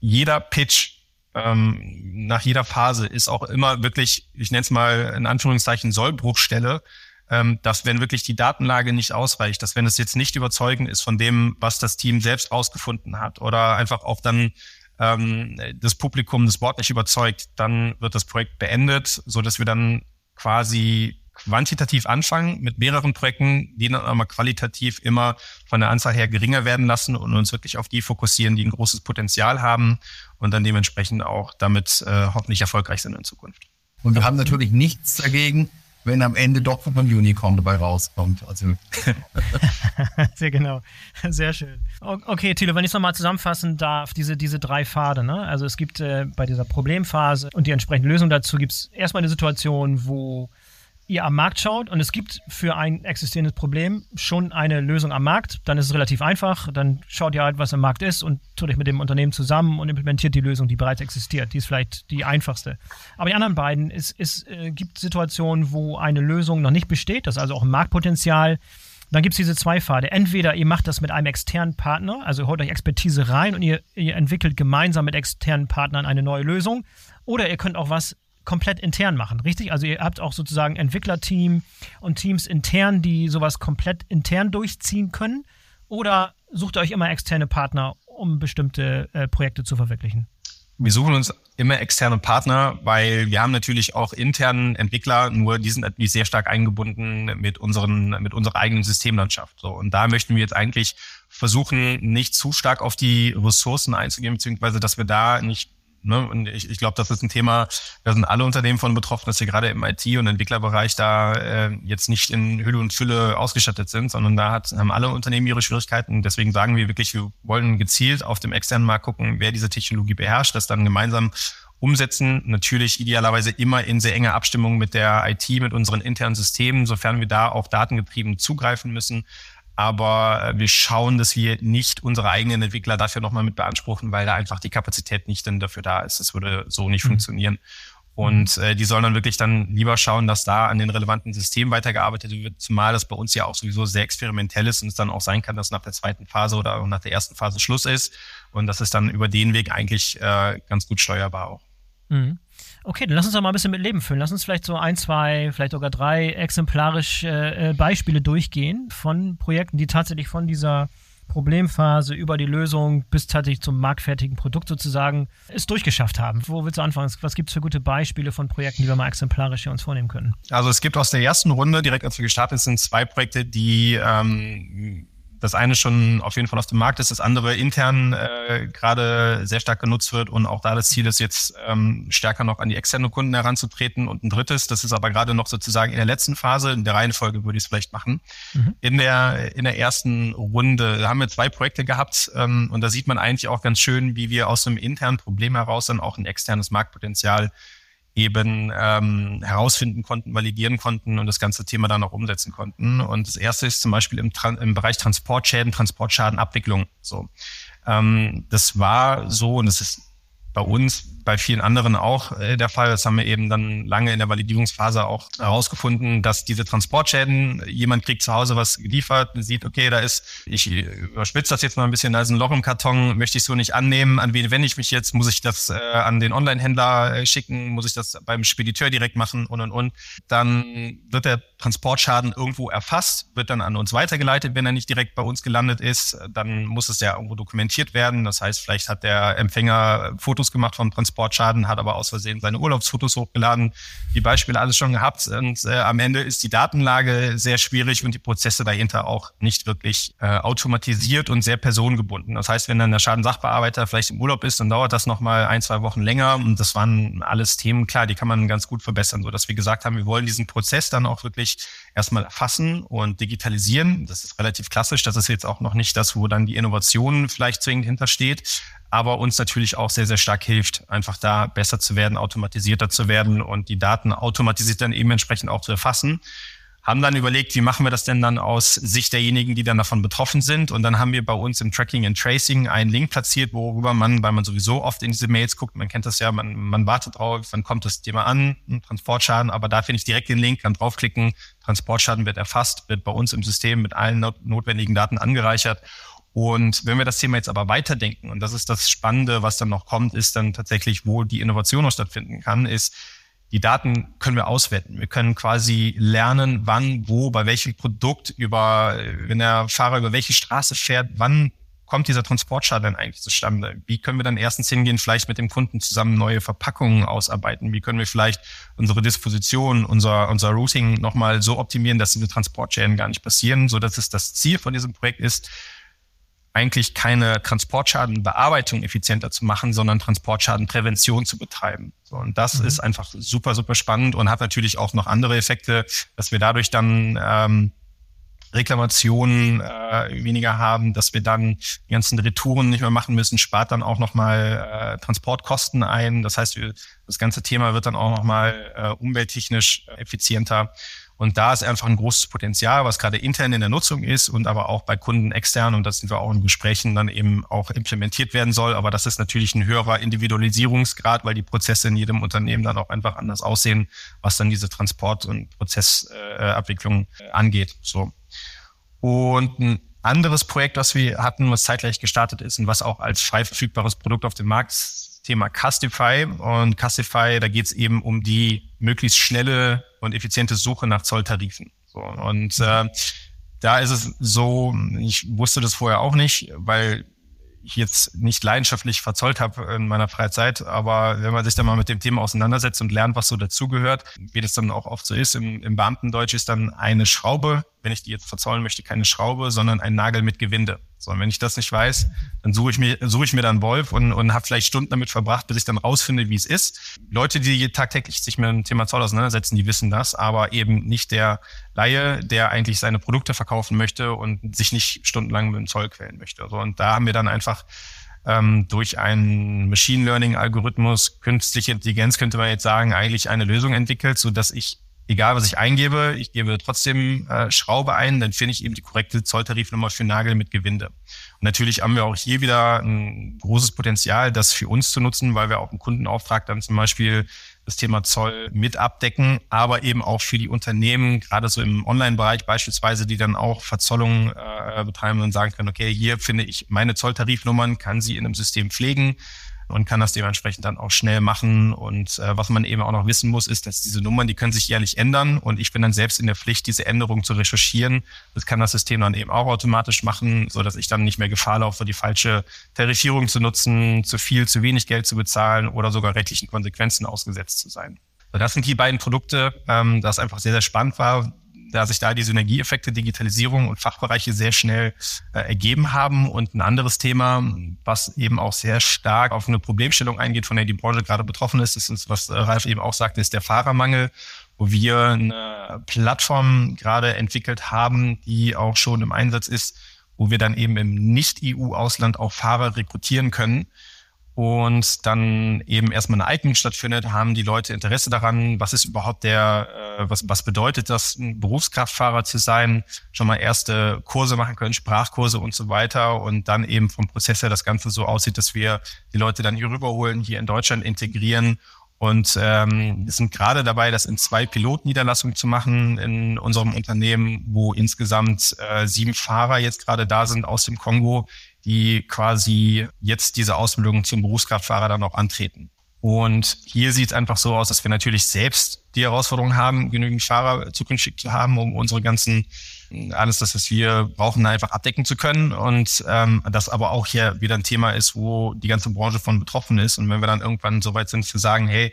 [0.01, 0.97] jeder Pitch
[1.37, 6.83] ähm, nach jeder Phase ist auch immer wirklich, ich nenne es mal in Anführungszeichen Sollbruchstelle,
[7.29, 11.03] ähm, dass wenn wirklich die Datenlage nicht ausreicht, dass wenn es jetzt nicht überzeugend ist
[11.03, 14.53] von dem, was das Team selbst ausgefunden hat oder einfach auch dann
[14.99, 19.67] ähm, das Publikum das Wort nicht überzeugt, dann wird das Projekt beendet, so dass wir
[19.67, 20.03] dann
[20.37, 26.29] quasi quantitativ anfangen mit mehreren Projekten, die dann aber qualitativ immer von der Anzahl her
[26.29, 29.99] geringer werden lassen und uns wirklich auf die fokussieren, die ein großes Potenzial haben
[30.39, 33.69] und dann dementsprechend auch damit äh, hoffentlich erfolgreich sind in Zukunft.
[34.03, 35.71] Und wir haben natürlich nichts dagegen,
[36.07, 38.47] wenn am Ende doch ein Unicorn dabei rauskommt.
[38.47, 38.75] Also.
[40.37, 40.81] Sehr genau.
[41.29, 41.81] Sehr schön.
[42.01, 45.41] Okay, Thilo, wenn ich es nochmal zusammenfassen darf, diese, diese drei Pfade, ne?
[45.43, 49.23] Also es gibt äh, bei dieser Problemphase und die entsprechende Lösung dazu gibt es erstmal
[49.23, 50.49] eine Situation, wo
[51.09, 55.23] ihr am Markt schaut und es gibt für ein existierendes Problem schon eine Lösung am
[55.23, 56.73] Markt, dann ist es relativ einfach.
[56.73, 59.79] Dann schaut ihr halt, was im Markt ist und tut euch mit dem Unternehmen zusammen
[59.79, 61.53] und implementiert die Lösung, die bereits existiert.
[61.53, 62.79] Die ist vielleicht die einfachste.
[63.17, 67.27] Aber die anderen beiden, es, es äh, gibt Situationen, wo eine Lösung noch nicht besteht,
[67.27, 68.59] das ist also auch ein Marktpotenzial.
[69.13, 70.11] Dann gibt es diese zwei Pfade.
[70.11, 73.81] Entweder ihr macht das mit einem externen Partner, also holt euch Expertise rein und ihr,
[73.95, 76.85] ihr entwickelt gemeinsam mit externen Partnern eine neue Lösung.
[77.25, 78.17] Oder ihr könnt auch was
[78.47, 79.73] komplett intern machen, richtig?
[79.73, 81.63] Also ihr habt auch sozusagen Entwicklerteam
[82.01, 85.45] und Teams intern, die sowas komplett intern durchziehen können?
[85.89, 90.27] Oder sucht ihr euch immer externe Partner, um bestimmte äh, Projekte zu verwirklichen?
[90.79, 95.71] Wir suchen uns immer externe Partner, weil wir haben natürlich auch internen Entwickler, nur die
[95.71, 99.59] sind natürlich sehr stark eingebunden mit unseren, mit unserer eigenen Systemlandschaft.
[99.59, 99.69] So.
[99.69, 100.95] Und da möchten wir jetzt eigentlich
[101.29, 105.71] versuchen, nicht zu stark auf die Ressourcen einzugehen, beziehungsweise, dass wir da nicht
[106.07, 106.27] Ne?
[106.27, 107.69] Und ich, ich glaube, das ist ein Thema,
[108.05, 111.79] da sind alle Unternehmen von betroffen, dass wir gerade im IT- und Entwicklerbereich da äh,
[111.85, 115.63] jetzt nicht in Hülle und Fülle ausgestattet sind, sondern da hat, haben alle Unternehmen ihre
[115.63, 116.23] Schwierigkeiten.
[116.23, 120.15] Deswegen sagen wir wirklich, wir wollen gezielt auf dem externen Markt gucken, wer diese Technologie
[120.15, 121.33] beherrscht, das dann gemeinsam
[121.79, 122.43] umsetzen.
[122.47, 127.21] Natürlich idealerweise immer in sehr enger Abstimmung mit der IT, mit unseren internen Systemen, sofern
[127.21, 129.25] wir da auch datengetrieben zugreifen müssen
[129.77, 134.27] aber äh, wir schauen, dass wir nicht unsere eigenen Entwickler dafür nochmal mit beanspruchen, weil
[134.27, 136.19] da einfach die Kapazität nicht dann dafür da ist.
[136.19, 137.11] Das würde so nicht mhm.
[137.11, 137.59] funktionieren.
[138.15, 141.71] Und äh, die sollen dann wirklich dann lieber schauen, dass da an den relevanten Systemen
[141.71, 145.11] weitergearbeitet wird, zumal das bei uns ja auch sowieso sehr experimentell ist und es dann
[145.11, 148.15] auch sein kann, dass nach der zweiten Phase oder nach der ersten Phase Schluss ist.
[148.53, 151.61] Und das ist dann über den Weg eigentlich äh, ganz gut steuerbar auch.
[152.09, 152.39] Mhm.
[152.89, 154.21] Okay, dann lass uns doch mal ein bisschen mit Leben füllen.
[154.21, 159.77] Lass uns vielleicht so ein, zwei, vielleicht sogar drei exemplarische äh, Beispiele durchgehen von Projekten,
[159.77, 160.89] die tatsächlich von dieser
[161.27, 166.43] Problemphase über die Lösung bis tatsächlich zum marktfertigen Produkt sozusagen es durchgeschafft haben.
[166.47, 167.13] Wo willst du anfangen?
[167.23, 170.07] Was gibt es für gute Beispiele von Projekten, die wir mal exemplarisch hier uns vornehmen
[170.07, 170.35] können?
[170.51, 173.95] Also es gibt aus der ersten Runde, direkt als wir gestartet sind, zwei Projekte, die
[173.95, 175.09] ähm,
[175.41, 179.47] das eine schon auf jeden Fall auf dem Markt ist, das andere intern äh, gerade
[179.47, 182.69] sehr stark genutzt wird und auch da das Ziel ist jetzt ähm, stärker noch an
[182.69, 186.07] die externen Kunden heranzutreten und ein drittes, das ist aber gerade noch sozusagen in der
[186.07, 188.21] letzten Phase, in der Reihenfolge würde ich es vielleicht machen.
[188.55, 188.75] Mhm.
[188.81, 193.07] In der in der ersten Runde haben wir zwei Projekte gehabt ähm, und da sieht
[193.07, 196.27] man eigentlich auch ganz schön, wie wir aus einem internen Problem heraus dann auch ein
[196.27, 197.51] externes Marktpotenzial
[198.17, 203.03] eben ähm, herausfinden konnten, validieren konnten und das ganze Thema dann auch umsetzen konnten.
[203.03, 206.87] Und das erste ist zum Beispiel im, Tran im Bereich Transportschäden, Transportschadenabwicklung.
[207.03, 207.29] So,
[207.87, 210.01] ähm, das war so und es ist
[210.55, 212.89] bei uns bei vielen anderen auch äh, der Fall.
[212.89, 218.05] Das haben wir eben dann lange in der Validierungsphase auch herausgefunden, dass diese Transportschäden, jemand
[218.05, 221.91] kriegt zu Hause was geliefert, sieht, okay, da ist, ich überspitze das jetzt mal ein
[221.91, 224.21] bisschen, da ist ein Loch im Karton, möchte ich so nicht annehmen.
[224.21, 225.15] An wen wende ich mich jetzt?
[225.15, 227.71] Muss ich das äh, an den Online-Händler äh, schicken?
[227.71, 229.47] Muss ich das beim Spediteur direkt machen?
[229.47, 229.93] Und, und, und.
[230.29, 235.17] Dann wird der Transportschaden irgendwo erfasst, wird dann an uns weitergeleitet, wenn er nicht direkt
[235.17, 236.17] bei uns gelandet ist.
[236.31, 238.23] Dann muss es ja irgendwo dokumentiert werden.
[238.23, 242.41] Das heißt, vielleicht hat der Empfänger Fotos gemacht vom Transport Sportschaden, hat aber aus Versehen
[242.41, 243.73] seine Urlaubsfotos hochgeladen.
[244.15, 245.27] Die Beispiele alles schon gehabt.
[245.29, 249.67] Und äh, am Ende ist die Datenlage sehr schwierig und die Prozesse dahinter auch nicht
[249.67, 252.35] wirklich äh, automatisiert und sehr personengebunden.
[252.35, 255.63] Das heißt, wenn dann der Schadensachbearbeiter vielleicht im Urlaub ist, dann dauert das nochmal ein,
[255.63, 256.35] zwei Wochen länger.
[256.35, 259.55] Und das waren alles Themen, klar, die kann man ganz gut verbessern, so dass wir
[259.55, 261.57] gesagt haben, wir wollen diesen Prozess dann auch wirklich
[261.95, 264.05] erstmal erfassen und digitalisieren.
[264.05, 265.03] Das ist relativ klassisch.
[265.03, 268.43] Das ist jetzt auch noch nicht das, wo dann die Innovation vielleicht zwingend hintersteht
[268.91, 273.09] aber uns natürlich auch sehr, sehr stark hilft, einfach da besser zu werden, automatisierter zu
[273.09, 276.21] werden und die Daten automatisiert dann eben entsprechend auch zu erfassen.
[276.83, 280.03] Haben dann überlegt, wie machen wir das denn dann aus Sicht derjenigen, die dann davon
[280.03, 280.71] betroffen sind.
[280.71, 284.23] Und dann haben wir bei uns im Tracking and Tracing einen Link platziert, worüber man,
[284.23, 287.19] weil man sowieso oft in diese Mails guckt, man kennt das ja, man, man wartet
[287.19, 288.57] drauf, wann kommt das Thema an,
[288.87, 291.35] Transportschaden, aber da finde ich direkt den Link, kann draufklicken,
[291.65, 295.83] Transportschaden wird erfasst, wird bei uns im System mit allen notwendigen Daten angereichert
[296.37, 299.71] und wenn wir das Thema jetzt aber weiterdenken, und das ist das Spannende, was dann
[299.71, 302.95] noch kommt, ist dann tatsächlich, wo die Innovation noch stattfinden kann, ist,
[303.53, 305.01] die Daten können wir auswerten.
[305.01, 310.35] Wir können quasi lernen, wann, wo, bei welchem Produkt, über, wenn der Fahrer über welche
[310.35, 311.53] Straße fährt, wann
[311.87, 313.81] kommt dieser Transportschaden denn eigentlich zustande?
[313.87, 317.73] Wie können wir dann erstens hingehen, vielleicht mit dem Kunden zusammen neue Verpackungen ausarbeiten?
[317.73, 318.43] Wie können wir vielleicht
[318.77, 323.79] unsere Disposition, unser, unser Routing nochmal so optimieren, dass diese Transportschäden gar nicht passieren, so
[323.79, 325.49] dass es das Ziel von diesem Projekt ist,
[326.57, 331.93] eigentlich keine Transportschadenbearbeitung effizienter zu machen, sondern Transportschadenprävention zu betreiben.
[332.03, 332.67] So, und das mhm.
[332.67, 335.85] ist einfach super, super spannend und hat natürlich auch noch andere Effekte,
[336.17, 337.73] dass wir dadurch dann ähm,
[338.55, 343.71] Reklamationen äh, weniger haben, dass wir dann die ganzen Retouren nicht mehr machen müssen, spart
[343.71, 346.23] dann auch nochmal äh, Transportkosten ein.
[346.23, 346.59] Das heißt,
[347.07, 350.73] das ganze Thema wird dann auch nochmal äh, umwelttechnisch effizienter.
[351.17, 354.47] Und da ist einfach ein großes Potenzial, was gerade intern in der Nutzung ist und
[354.47, 357.71] aber auch bei Kunden extern, und das sind wir auch in Gesprächen, dann eben auch
[357.71, 358.75] implementiert werden soll.
[358.75, 362.91] Aber das ist natürlich ein höherer Individualisierungsgrad, weil die Prozesse in jedem Unternehmen dann auch
[362.91, 363.89] einfach anders aussehen,
[364.21, 367.77] was dann diese Transport- und Prozessabwicklung äh, angeht.
[367.81, 368.13] So.
[369.01, 373.23] Und ein anderes Projekt, was wir hatten, was zeitgleich gestartet ist und was auch als
[373.23, 374.73] frei verfügbares Produkt auf dem Markt
[375.27, 376.25] Thema Castify.
[376.25, 381.73] Und Castify, da geht es eben um die möglichst schnelle und effiziente Suche nach Zolltarifen.
[381.87, 382.85] So, und äh,
[383.61, 387.05] da ist es so, ich wusste das vorher auch nicht, weil
[387.67, 391.77] ich jetzt nicht leidenschaftlich verzollt habe in meiner Freizeit, aber wenn man sich dann mal
[391.77, 395.15] mit dem Thema auseinandersetzt und lernt, was so dazugehört, wie das dann auch oft so
[395.17, 399.05] ist, im, im Beamtendeutsch ist dann eine Schraube wenn ich die jetzt verzollen möchte, keine
[399.05, 400.81] Schraube, sondern ein Nagel mit Gewinde.
[400.99, 402.09] So, und wenn ich das nicht weiß,
[402.43, 405.09] dann suche ich mir, suche ich mir dann Wolf und, und habe vielleicht Stunden damit
[405.09, 406.99] verbracht, bis ich dann rausfinde, wie es ist.
[407.11, 411.13] Leute, die tagtäglich sich mit dem Thema Zoll auseinandersetzen, die wissen das, aber eben nicht
[411.13, 411.39] der
[411.75, 416.19] Laie, der eigentlich seine Produkte verkaufen möchte und sich nicht stundenlang mit dem Zoll quälen
[416.19, 416.45] möchte.
[416.51, 417.65] So, und da haben wir dann einfach
[418.25, 423.75] ähm, durch einen Machine Learning Algorithmus, künstliche Intelligenz könnte man jetzt sagen, eigentlich eine Lösung
[423.75, 428.33] entwickelt, so dass ich egal was ich eingebe, ich gebe trotzdem äh, Schraube ein, dann
[428.33, 430.87] finde ich eben die korrekte Zolltarifnummer für Nagel mit Gewinde.
[430.87, 435.35] Und natürlich haben wir auch hier wieder ein großes Potenzial, das für uns zu nutzen,
[435.35, 437.27] weil wir auch im Kundenauftrag dann zum Beispiel
[437.65, 442.47] das Thema Zoll mit abdecken, aber eben auch für die Unternehmen, gerade so im Online-Bereich
[442.47, 446.95] beispielsweise, die dann auch Verzollungen äh, betreiben und sagen können, okay, hier finde ich meine
[446.95, 449.17] Zolltarifnummern, kann sie in einem System pflegen
[449.69, 451.73] und kann das dementsprechend dann auch schnell machen.
[451.73, 454.53] Und äh, was man eben auch noch wissen muss, ist, dass diese Nummern, die können
[454.53, 458.03] sich jährlich ändern und ich bin dann selbst in der Pflicht, diese Änderungen zu recherchieren.
[458.35, 461.29] Das kann das System dann eben auch automatisch machen, so dass ich dann nicht mehr
[461.29, 462.45] Gefahr laufe, die falsche
[462.75, 467.59] Tarifierung zu nutzen, zu viel, zu wenig Geld zu bezahlen oder sogar rechtlichen Konsequenzen ausgesetzt
[467.59, 467.99] zu sein.
[468.33, 471.33] So, das sind die beiden Produkte, ähm, das einfach sehr, sehr spannend war
[471.73, 474.95] da sich da die Synergieeffekte Digitalisierung und Fachbereiche sehr schnell
[475.33, 476.31] äh, ergeben haben.
[476.31, 477.43] Und ein anderes Thema,
[477.85, 481.61] was eben auch sehr stark auf eine Problemstellung eingeht, von der die Branche gerade betroffen
[481.61, 484.11] ist, ist, was Ralf eben auch sagte, ist der Fahrermangel
[484.59, 489.77] wo wir eine Plattform gerade entwickelt haben, die auch schon im Einsatz ist,
[490.17, 493.67] wo wir dann eben im Nicht-EU-Ausland auch Fahrer rekrutieren können
[494.37, 499.25] und dann eben erstmal eine Eignung stattfindet, haben die Leute Interesse daran, was ist überhaupt
[499.25, 504.55] der, äh, was, was bedeutet das, ein Berufskraftfahrer zu sein, schon mal erste Kurse machen
[504.55, 506.21] können, Sprachkurse und so weiter.
[506.21, 508.83] Und dann eben vom Prozess her das Ganze so aussieht, dass wir
[509.15, 511.59] die Leute dann hier rüberholen, hier in Deutschland integrieren.
[511.97, 517.73] Und ähm, sind gerade dabei, das in zwei Pilotniederlassungen zu machen in unserem Unternehmen, wo
[517.73, 521.27] insgesamt äh, sieben Fahrer jetzt gerade da sind aus dem Kongo,
[521.67, 525.71] die quasi jetzt diese Ausbildung zum Berufskraftfahrer dann auch antreten.
[526.01, 530.23] Und hier sieht es einfach so aus, dass wir natürlich selbst die Herausforderung haben, genügend
[530.23, 532.47] Fahrer zukünftig zu haben, um unsere ganzen
[533.11, 535.53] alles das, was wir brauchen, einfach abdecken zu können.
[535.53, 539.41] Und ähm, das aber auch hier wieder ein Thema ist, wo die ganze Branche von
[539.41, 539.99] betroffen ist.
[539.99, 541.93] Und wenn wir dann irgendwann so weit sind zu sagen, hey,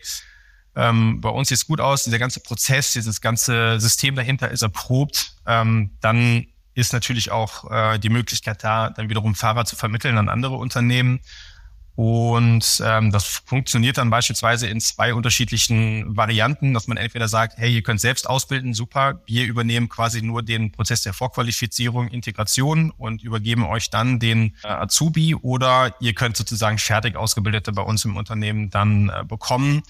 [0.76, 4.62] ähm, bei uns sieht es gut aus, dieser ganze Prozess, dieses ganze System dahinter ist
[4.62, 10.18] erprobt, ähm, dann ist natürlich auch äh, die Möglichkeit da, dann wiederum Fahrer zu vermitteln
[10.18, 11.20] an andere Unternehmen.
[11.96, 17.72] Und ähm, das funktioniert dann beispielsweise in zwei unterschiedlichen Varianten, dass man entweder sagt, hey,
[17.72, 23.24] ihr könnt selbst ausbilden, super, wir übernehmen quasi nur den Prozess der Vorqualifizierung, Integration und
[23.24, 28.18] übergeben euch dann den äh, Azubi oder ihr könnt sozusagen fertig ausgebildete bei uns im
[28.18, 29.84] Unternehmen dann äh, bekommen.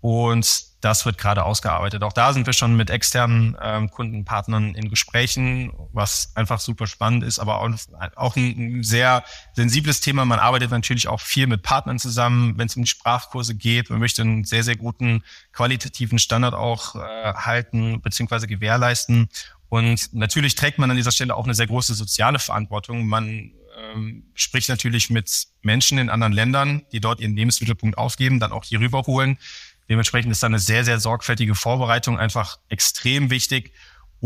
[0.00, 2.02] Und das wird gerade ausgearbeitet.
[2.02, 7.24] Auch da sind wir schon mit externen ähm, Kundenpartnern in Gesprächen, was einfach super spannend
[7.24, 7.70] ist, aber auch,
[8.16, 9.24] auch ein, sehr
[9.54, 10.26] sensibles Thema.
[10.26, 13.88] Man arbeitet natürlich auch viel mit Partnern zusammen, wenn es um die Sprachkurse geht.
[13.88, 15.22] Man möchte einen sehr, sehr guten
[15.52, 18.46] qualitativen Standard auch äh, halten bzw.
[18.46, 19.30] gewährleisten.
[19.70, 23.06] Und natürlich trägt man an dieser Stelle auch eine sehr große soziale Verantwortung.
[23.06, 23.52] Man
[23.94, 28.64] ähm, spricht natürlich mit Menschen in anderen Ländern, die dort ihren Lebensmittelpunkt aufgeben, dann auch
[28.64, 29.38] hier rüberholen
[29.88, 33.72] Dementsprechend ist da eine sehr, sehr sorgfältige Vorbereitung einfach extrem wichtig.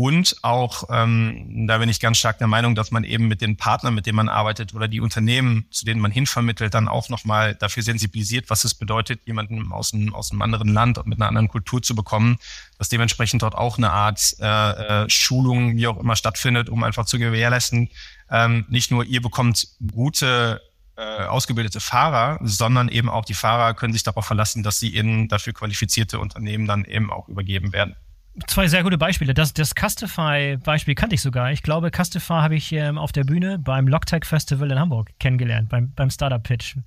[0.01, 3.57] Und auch, ähm, da bin ich ganz stark der Meinung, dass man eben mit den
[3.57, 7.55] Partnern, mit denen man arbeitet oder die Unternehmen, zu denen man hinvermittelt, dann auch nochmal
[7.55, 11.27] dafür sensibilisiert, was es bedeutet, jemanden aus einem, aus einem anderen Land und mit einer
[11.27, 12.37] anderen Kultur zu bekommen,
[12.77, 17.05] dass dementsprechend dort auch eine Art äh, äh, Schulung, wie auch immer, stattfindet, um einfach
[17.05, 17.89] zu gewährleisten,
[18.31, 20.61] ähm, nicht nur ihr bekommt gute
[20.99, 25.29] äh, ausgebildete Fahrer, sondern eben auch die Fahrer können sich darauf verlassen, dass sie in
[25.29, 27.95] dafür qualifizierte Unternehmen dann eben auch übergeben werden
[28.47, 29.33] zwei sehr gute Beispiele.
[29.33, 31.51] Das, das Castify-Beispiel kannte ich sogar.
[31.51, 35.69] Ich glaube, Castify habe ich ähm, auf der Bühne beim Logtech Festival in Hamburg kennengelernt,
[35.69, 36.77] beim, beim Startup-Pitch.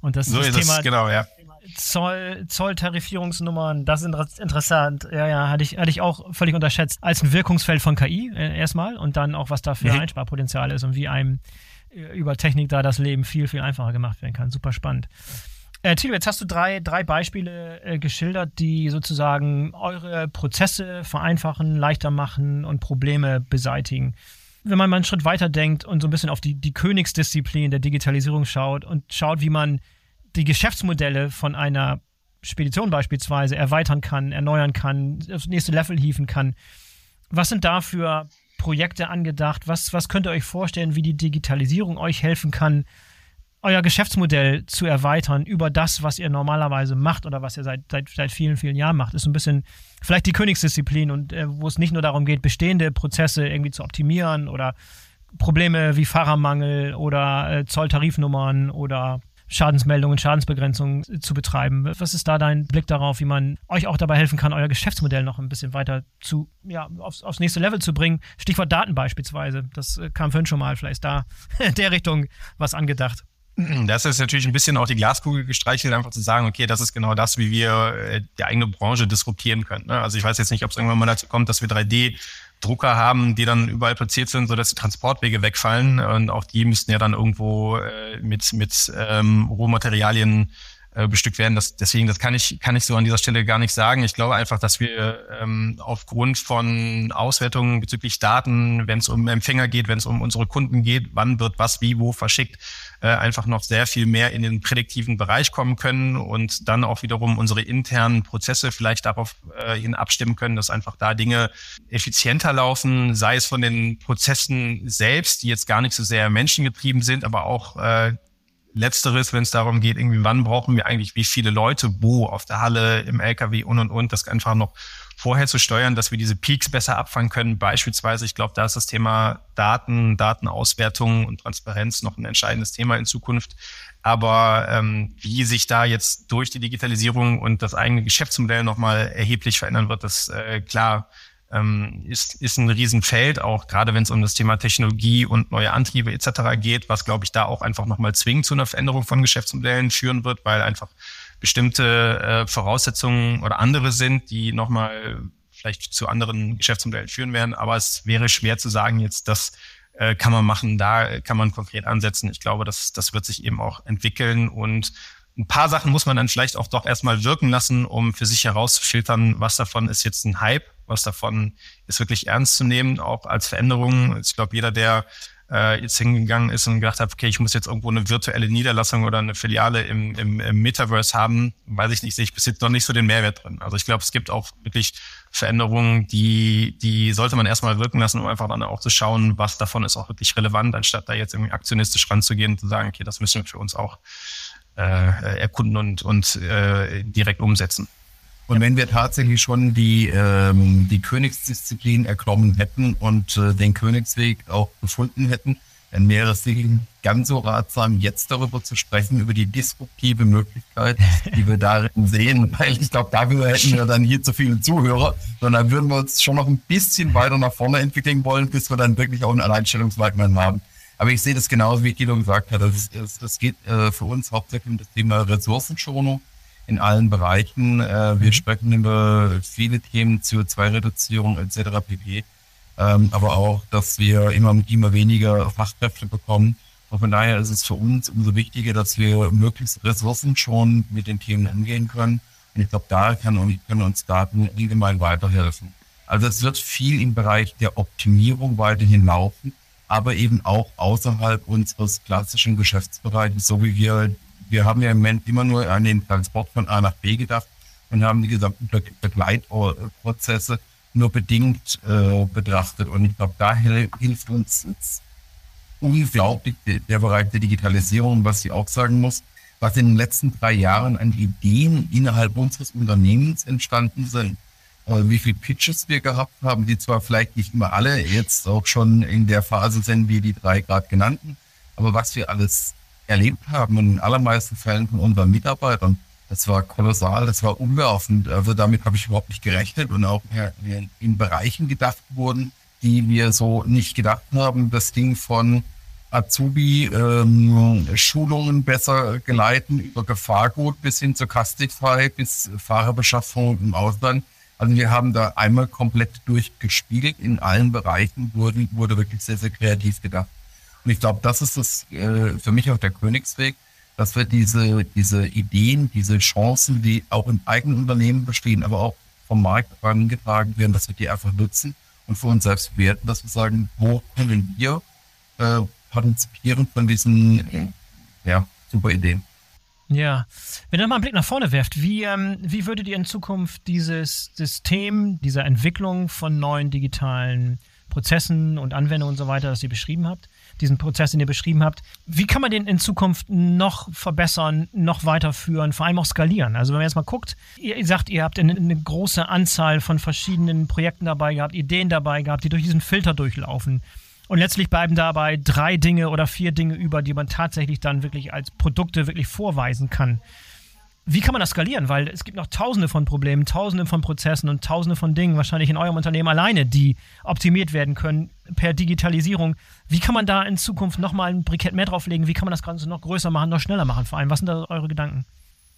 [0.00, 1.26] Und das so ist das Thema, es, genau, ja.
[1.74, 5.08] Zoll, Zolltarifierungsnummern, das ist interessant.
[5.10, 6.98] Ja, ja, hatte ich, hatte ich auch völlig unterschätzt.
[7.02, 10.00] Als ein Wirkungsfeld von KI äh, erstmal und dann auch, was da für mhm.
[10.00, 11.38] Einsparpotenzial ist und wie einem äh,
[11.96, 14.50] über Technik da das Leben viel, viel einfacher gemacht werden kann.
[14.50, 15.08] Super spannend.
[15.82, 21.76] Äh, Tilo, jetzt hast du drei, drei Beispiele äh, geschildert, die sozusagen eure Prozesse vereinfachen,
[21.76, 24.14] leichter machen und Probleme beseitigen.
[24.64, 27.70] Wenn man mal einen Schritt weiter denkt und so ein bisschen auf die, die Königsdisziplin
[27.70, 29.80] der Digitalisierung schaut und schaut, wie man
[30.34, 32.00] die Geschäftsmodelle von einer
[32.42, 36.54] Spedition beispielsweise erweitern kann, erneuern kann, aufs nächste Level hieven kann.
[37.30, 38.28] Was sind da für
[38.58, 39.68] Projekte angedacht?
[39.68, 42.84] Was, was könnt ihr euch vorstellen, wie die Digitalisierung euch helfen kann,
[43.62, 48.08] euer Geschäftsmodell zu erweitern über das, was ihr normalerweise macht oder was ihr seit, seit,
[48.08, 49.14] seit vielen, vielen Jahren macht.
[49.14, 49.64] Ist ein bisschen
[50.02, 53.82] vielleicht die Königsdisziplin und äh, wo es nicht nur darum geht, bestehende Prozesse irgendwie zu
[53.82, 54.74] optimieren oder
[55.38, 61.90] Probleme wie Fahrermangel oder äh, Zolltarifnummern oder Schadensmeldungen, Schadensbegrenzung zu betreiben.
[61.98, 65.22] Was ist da dein Blick darauf, wie man euch auch dabei helfen kann, euer Geschäftsmodell
[65.22, 68.20] noch ein bisschen weiter zu, ja, aufs, aufs nächste Level zu bringen?
[68.38, 69.64] Stichwort Daten beispielsweise.
[69.74, 70.76] Das äh, kam vorhin schon mal.
[70.76, 71.24] Vielleicht da
[71.58, 72.26] in der Richtung
[72.58, 73.24] was angedacht.
[73.56, 76.92] Das ist natürlich ein bisschen auch die Glaskugel gestreichelt, einfach zu sagen, okay, das ist
[76.92, 79.86] genau das, wie wir äh, die eigene Branche disruptieren können.
[79.86, 79.98] Ne?
[79.98, 82.18] Also ich weiß jetzt nicht, ob es irgendwann mal dazu kommt, dass wir 3D
[82.60, 86.00] Drucker haben, die dann überall platziert sind, so dass die Transportwege wegfallen.
[86.00, 90.50] Und auch die müssten ja dann irgendwo äh, mit, mit ähm, Rohmaterialien
[90.96, 91.54] äh, bestückt werden.
[91.54, 94.02] Das, deswegen, das kann ich, kann ich so an dieser Stelle gar nicht sagen.
[94.02, 99.68] Ich glaube einfach, dass wir ähm, aufgrund von Auswertungen bezüglich Daten, wenn es um Empfänger
[99.68, 102.58] geht, wenn es um unsere Kunden geht, wann wird was wie wo verschickt,
[103.00, 107.02] äh, einfach noch sehr viel mehr in den prädiktiven Bereich kommen können und dann auch
[107.02, 111.50] wiederum unsere internen Prozesse vielleicht darauf äh, hin abstimmen können, dass einfach da Dinge
[111.88, 117.02] effizienter laufen, sei es von den Prozessen selbst, die jetzt gar nicht so sehr menschengetrieben
[117.02, 118.14] sind, aber auch äh,
[118.76, 122.44] Letzteres, wenn es darum geht, irgendwie, wann brauchen wir eigentlich wie viele Leute wo auf
[122.44, 124.74] der Halle, im LKW und und und, das einfach noch
[125.16, 127.58] vorher zu steuern, dass wir diese Peaks besser abfangen können.
[127.58, 132.96] Beispielsweise, ich glaube, da ist das Thema Daten, Datenauswertung und Transparenz noch ein entscheidendes Thema
[132.96, 133.56] in Zukunft.
[134.02, 139.58] Aber ähm, wie sich da jetzt durch die Digitalisierung und das eigene Geschäftsmodell nochmal erheblich
[139.58, 141.08] verändern wird, das äh, klar
[141.50, 145.72] ähm, ist, ist ein Riesenfeld, auch gerade wenn es um das Thema Technologie und neue
[145.72, 146.60] Antriebe etc.
[146.60, 150.24] geht, was, glaube ich, da auch einfach nochmal zwingend zu einer Veränderung von Geschäftsmodellen führen
[150.24, 150.88] wird, weil einfach
[151.40, 155.20] bestimmte äh, Voraussetzungen oder andere sind, die nochmal
[155.50, 157.54] vielleicht zu anderen Geschäftsmodellen führen werden.
[157.54, 159.52] Aber es wäre schwer zu sagen, jetzt das
[159.94, 162.30] äh, kann man machen, da kann man konkret ansetzen.
[162.30, 164.92] Ich glaube, das, das wird sich eben auch entwickeln und
[165.38, 168.44] ein paar Sachen muss man dann vielleicht auch doch erstmal wirken lassen, um für sich
[168.44, 171.52] herauszufiltern, was davon ist jetzt ein Hype was davon
[171.86, 174.18] ist wirklich ernst zu nehmen, auch als Veränderung.
[174.18, 175.04] Ich glaube, jeder, der
[175.50, 179.04] äh, jetzt hingegangen ist und gedacht hat, okay, ich muss jetzt irgendwo eine virtuelle Niederlassung
[179.04, 182.62] oder eine Filiale im, im, im Metaverse haben, weiß ich nicht, sehe ich bis jetzt
[182.62, 183.58] noch nicht so den Mehrwert drin.
[183.60, 184.94] Also ich glaube, es gibt auch wirklich
[185.30, 189.58] Veränderungen, die, die sollte man erstmal wirken lassen, um einfach dann auch zu schauen, was
[189.58, 193.04] davon ist auch wirklich relevant, anstatt da jetzt irgendwie aktionistisch ranzugehen und zu sagen, okay,
[193.04, 193.98] das müssen wir für uns auch
[194.76, 197.88] äh, erkunden und, und äh, direkt umsetzen.
[198.46, 204.48] Und wenn wir tatsächlich schon die, ähm, die Königsdisziplin erklommen hätten und äh, den Königsweg
[204.48, 205.56] auch gefunden hätten,
[205.90, 210.98] dann wäre es sicherlich ganz so ratsam, jetzt darüber zu sprechen, über die disruptive Möglichkeit,
[211.36, 212.54] die wir darin sehen.
[212.58, 216.22] Weil ich glaube, dafür hätten wir dann hier zu viele Zuhörer, sondern würden wir uns
[216.22, 219.40] schon noch ein bisschen weiter nach vorne entwickeln wollen, bis wir dann wirklich auch ein
[219.40, 220.60] Alleinstellungsmerkmal haben.
[220.98, 222.62] Aber ich sehe das genauso, wie Guido gesagt hat.
[222.62, 226.20] Es geht äh, für uns hauptsächlich um das Thema Ressourcenschonung
[226.66, 227.80] in allen Bereichen.
[227.80, 228.32] Äh, wir mhm.
[228.32, 231.70] sprechen über viele Themen, CO2-Reduzierung etc.
[231.86, 232.24] pp.
[232.78, 236.56] Ähm, aber auch, dass wir immer, immer weniger Fachkräfte bekommen.
[236.90, 241.06] Und von daher ist es für uns umso wichtiger, dass wir möglichst Ressourcen schon mit
[241.06, 242.20] den Themen umgehen können.
[242.54, 245.74] Und ich glaube, da kann, können uns Daten allgemein weiterhelfen.
[246.06, 249.52] Also es wird viel im Bereich der Optimierung weiterhin laufen,
[249.88, 254.14] aber eben auch außerhalb unseres klassischen Geschäftsbereichs, so wie wir
[254.48, 257.46] wir haben ja im Moment immer nur an den Transport von A nach B gedacht
[257.90, 258.68] und haben die gesamten
[259.00, 260.58] Begleitprozesse
[260.94, 262.88] nur bedingt äh, betrachtet.
[262.88, 264.66] Und ich glaube, da hilft uns
[265.80, 269.22] unglaublich der Bereich der Digitalisierung, was ich auch sagen muss,
[269.60, 274.36] was in den letzten drei Jahren an Ideen innerhalb unseres Unternehmens entstanden sind.
[274.86, 278.66] Also wie viele Pitches wir gehabt haben, die zwar vielleicht nicht immer alle jetzt auch
[278.66, 281.36] schon in der Phase sind, wie die drei gerade genannten,
[281.74, 282.74] aber was wir alles
[283.06, 285.98] erlebt haben, in den allermeisten Fällen von unseren Mitarbeitern,
[286.28, 288.28] das war kolossal, das war umwerfend.
[288.28, 290.22] Also damit habe ich überhaupt nicht gerechnet und auch
[290.98, 292.52] in Bereichen gedacht wurden,
[292.82, 294.70] die wir so nicht gedacht haben.
[294.70, 295.62] Das Ding von
[296.10, 304.24] Azubi ähm, besser geleiten über Gefahrgut bis hin zur Kastikfrei bis Fahrerbeschaffung im Ausland.
[304.58, 307.16] Also wir haben da einmal komplett durchgespielt.
[307.20, 310.28] In allen Bereichen wurde, wurde wirklich sehr, sehr kreativ gedacht.
[310.86, 313.56] Und ich glaube, das ist das äh, für mich auch der Königsweg,
[313.96, 318.94] dass wir diese, diese Ideen, diese Chancen, die auch im eigenen Unternehmen bestehen, aber auch
[319.26, 321.74] vom Markt herangetragen werden, dass wir die einfach nutzen
[322.06, 324.80] und für uns selbst werten, dass wir sagen, wo können wir
[325.38, 327.72] äh, partizipieren von diesen
[328.24, 329.24] ja, super Ideen.
[329.88, 330.26] Ja,
[330.70, 333.66] wenn ihr mal einen Blick nach vorne werft, wie, ähm, wie würdet ihr in Zukunft
[333.66, 337.58] dieses System, dieser Entwicklung von neuen digitalen
[337.88, 340.28] Prozessen und Anwendungen und so weiter, das ihr beschrieben habt,
[340.60, 341.82] diesen Prozess, den ihr beschrieben habt.
[342.06, 346.56] Wie kann man den in Zukunft noch verbessern, noch weiterführen, vor allem auch skalieren?
[346.56, 349.98] Also wenn man jetzt mal guckt, ihr sagt, ihr habt eine, eine große Anzahl von
[349.98, 353.82] verschiedenen Projekten dabei gehabt, Ideen dabei gehabt, die durch diesen Filter durchlaufen.
[354.28, 358.32] Und letztlich bleiben dabei drei Dinge oder vier Dinge über, die man tatsächlich dann wirklich
[358.32, 360.20] als Produkte wirklich vorweisen kann.
[361.08, 361.88] Wie kann man das skalieren?
[361.88, 365.70] Weil es gibt noch tausende von Problemen, tausende von Prozessen und tausende von Dingen wahrscheinlich
[365.70, 369.54] in eurem Unternehmen alleine, die optimiert werden können per Digitalisierung.
[369.86, 372.26] Wie kann man da in Zukunft nochmal ein Brikett mehr drauflegen?
[372.26, 374.04] Wie kann man das Ganze noch größer machen, noch schneller machen?
[374.04, 375.24] Vor allem, was sind da eure Gedanken?